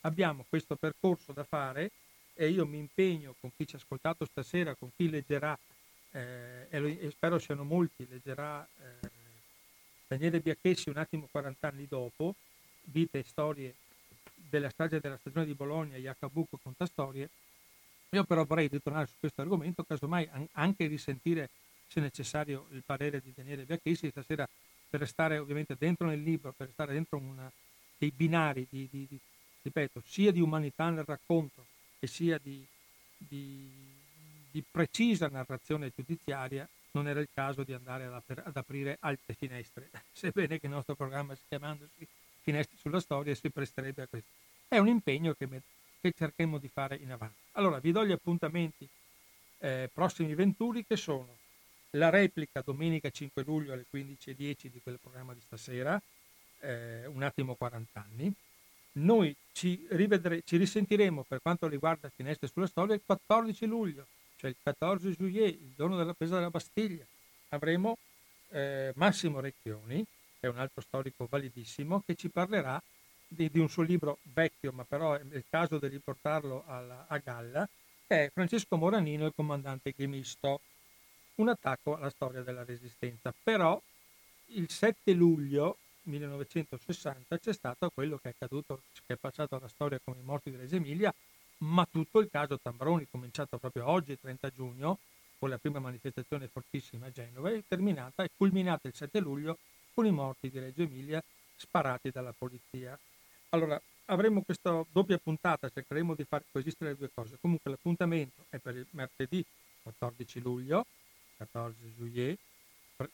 [0.00, 1.92] Abbiamo questo percorso da fare
[2.34, 5.56] e io mi impegno con chi ci ha ascoltato stasera, con chi leggerà,
[6.10, 9.15] eh, e, e, spero siano molti, leggerà eh,
[10.06, 12.34] Daniele Biacchessi un attimo 40 anni dopo,
[12.84, 13.74] vite e storie
[14.34, 17.28] della strage della stagione di Bologna, Iacabuco conta storie,
[18.10, 21.50] io però vorrei ritornare su questo argomento, casomai anche risentire
[21.88, 24.48] se necessario il parere di Daniele Biacchessi stasera
[24.88, 27.50] per restare ovviamente dentro nel libro, per restare dentro una,
[27.98, 29.18] dei binari di, di, di,
[29.62, 31.66] ripeto, sia di umanità nel racconto
[31.98, 32.64] e sia di,
[33.18, 39.34] di precisa narrazione giudiziaria, non era il caso di andare ad, ap- ad aprire altre
[39.34, 42.08] finestre, sebbene che il nostro programma si chiamandosi
[42.40, 44.30] Finestre sulla storia si presterebbe a questo.
[44.68, 45.62] È un impegno che, me-
[46.00, 47.34] che cercheremo di fare in avanti.
[47.52, 48.88] Allora, vi do gli appuntamenti
[49.58, 51.38] eh, prossimi venturi che sono
[51.90, 56.00] la replica domenica 5 luglio alle 15.10 di quel programma di stasera,
[56.60, 58.32] eh, un attimo 40 anni.
[58.92, 64.06] Noi ci, rivedre- ci risentiremo per quanto riguarda Finestre sulla storia il 14 luglio
[64.36, 67.04] cioè il 14 giugno, il giorno della presa della Bastiglia,
[67.50, 67.98] avremo
[68.50, 70.04] eh, Massimo Recchioni,
[70.38, 72.80] che è un altro storico validissimo, che ci parlerà
[73.26, 77.18] di, di, un suo libro vecchio, ma però è il caso di riportarlo alla, a
[77.18, 77.68] galla,
[78.06, 80.60] che è Francesco Moranino, il comandante Chemisto,
[81.36, 83.34] un attacco alla storia della resistenza.
[83.42, 83.80] Però
[84.50, 90.00] il 7 luglio 1960 c'è stato quello che è accaduto, che è passato alla storia
[90.02, 91.12] come i morti di Emilia,
[91.58, 94.98] ma tutto il caso Tambroni, cominciato proprio oggi, 30 giugno,
[95.38, 99.58] con la prima manifestazione fortissima a Genova, è terminata e culminata il 7 luglio
[99.94, 101.22] con i morti di Reggio Emilia
[101.56, 102.98] sparati dalla polizia.
[103.50, 107.38] Allora, avremo questa doppia puntata, cercheremo di far coesistere le due cose.
[107.40, 109.44] Comunque l'appuntamento è per il martedì
[109.82, 110.86] 14 luglio,
[111.36, 112.36] 14 giugno,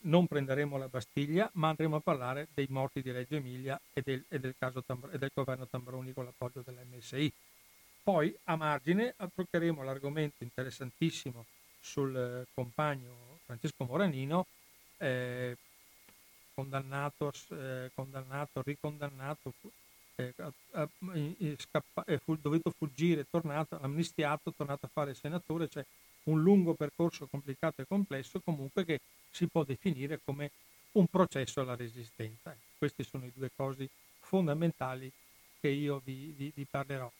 [0.02, 4.24] non prenderemo la Bastiglia, ma andremo a parlare dei morti di Reggio Emilia e del,
[4.28, 7.32] e del, Tambr- e del governo Tambroni con l'appoggio dell'MSI.
[8.02, 11.46] Poi a margine toccheremo l'argomento interessantissimo
[11.78, 14.46] sul eh, compagno Francesco Moranino,
[14.98, 15.56] eh,
[16.54, 19.52] condannato, eh, condannato, ricondannato,
[20.16, 20.34] eh,
[21.58, 25.84] scappa, fu dovuto fuggire, tornato, amnistiato, tornato a fare senatore, cioè
[26.24, 29.00] un lungo percorso complicato e complesso comunque che
[29.30, 30.50] si può definire come
[30.92, 32.56] un processo alla resistenza.
[32.78, 33.88] Queste sono le due cose
[34.20, 35.10] fondamentali
[35.60, 37.10] che io vi, vi, vi parlerò.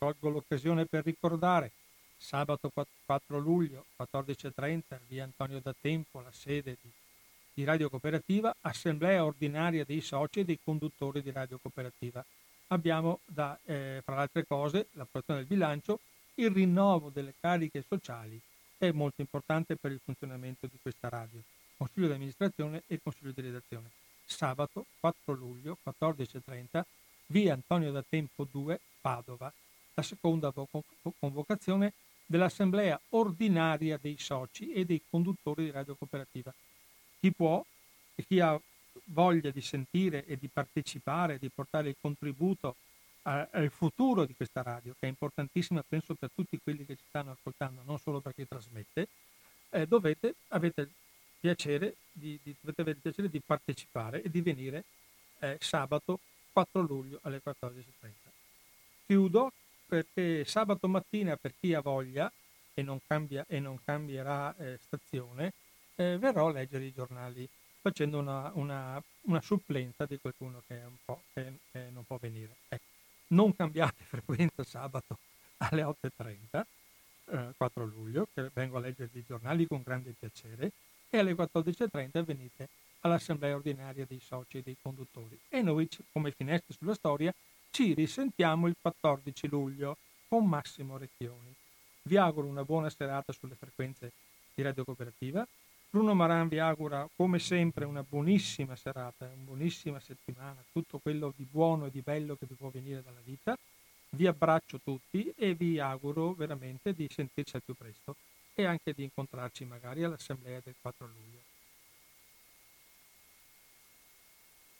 [0.00, 1.72] Colgo l'occasione per ricordare
[2.16, 2.72] sabato
[3.04, 6.90] 4 luglio 14.30 via Antonio da Tempo, la sede di,
[7.52, 12.24] di, Radio Cooperativa, assemblea ordinaria dei soci e dei conduttori di Radio Cooperativa.
[12.68, 16.00] Abbiamo da, eh, fra le altre cose, l'approvazione del bilancio,
[16.36, 18.40] il rinnovo delle cariche sociali,
[18.78, 21.42] che è molto importante per il funzionamento di questa radio,
[21.76, 23.90] Consiglio di amministrazione e Consiglio di redazione.
[24.24, 26.84] Sabato 4 luglio 14.30
[27.26, 29.52] via Antonio da Tempo 2, Padova
[29.94, 30.52] la seconda
[31.18, 31.92] convocazione
[32.26, 36.54] dell'assemblea ordinaria dei soci e dei conduttori di radio cooperativa.
[37.18, 37.64] Chi può
[38.14, 38.58] e chi ha
[39.06, 42.76] voglia di sentire e di partecipare, di portare il contributo
[43.22, 47.32] al futuro di questa radio, che è importantissima penso per tutti quelli che ci stanno
[47.32, 49.08] ascoltando, non solo per chi trasmette,
[49.70, 50.88] eh, dovete, avete
[51.38, 54.84] piacere di, di, dovete avere il piacere di partecipare e di venire
[55.40, 56.20] eh, sabato
[56.52, 58.10] 4 luglio alle 14.30.
[59.06, 59.52] Chiudo
[59.90, 62.32] perché sabato mattina per chi ha voglia
[62.72, 65.52] e non, cambia, e non cambierà eh, stazione,
[65.96, 67.48] eh, verrò a leggere i giornali
[67.80, 70.80] facendo una, una, una supplenza di qualcuno che,
[71.32, 72.58] che, che non può venire.
[72.68, 72.84] Ecco,
[73.28, 75.18] non cambiate frequenza sabato
[75.56, 76.62] alle 8.30,
[77.32, 80.70] eh, 4 luglio, che vengo a leggere i giornali con grande piacere,
[81.10, 82.68] e alle 14.30 venite
[83.00, 85.36] all'assemblea ordinaria dei soci e dei conduttori.
[85.48, 87.34] E noi, come finestre sulla storia,
[87.70, 89.96] ci risentiamo il 14 luglio
[90.28, 91.54] con Massimo Recchioni.
[92.02, 94.12] Vi auguro una buona serata sulle frequenze
[94.54, 95.46] di Radio Cooperativa.
[95.88, 101.46] Bruno Maran vi augura come sempre una buonissima serata, una buonissima settimana, tutto quello di
[101.50, 103.56] buono e di bello che vi può venire dalla vita.
[104.10, 108.16] Vi abbraccio tutti e vi auguro veramente di sentirci al più presto
[108.54, 111.49] e anche di incontrarci magari all'assemblea del 4 luglio.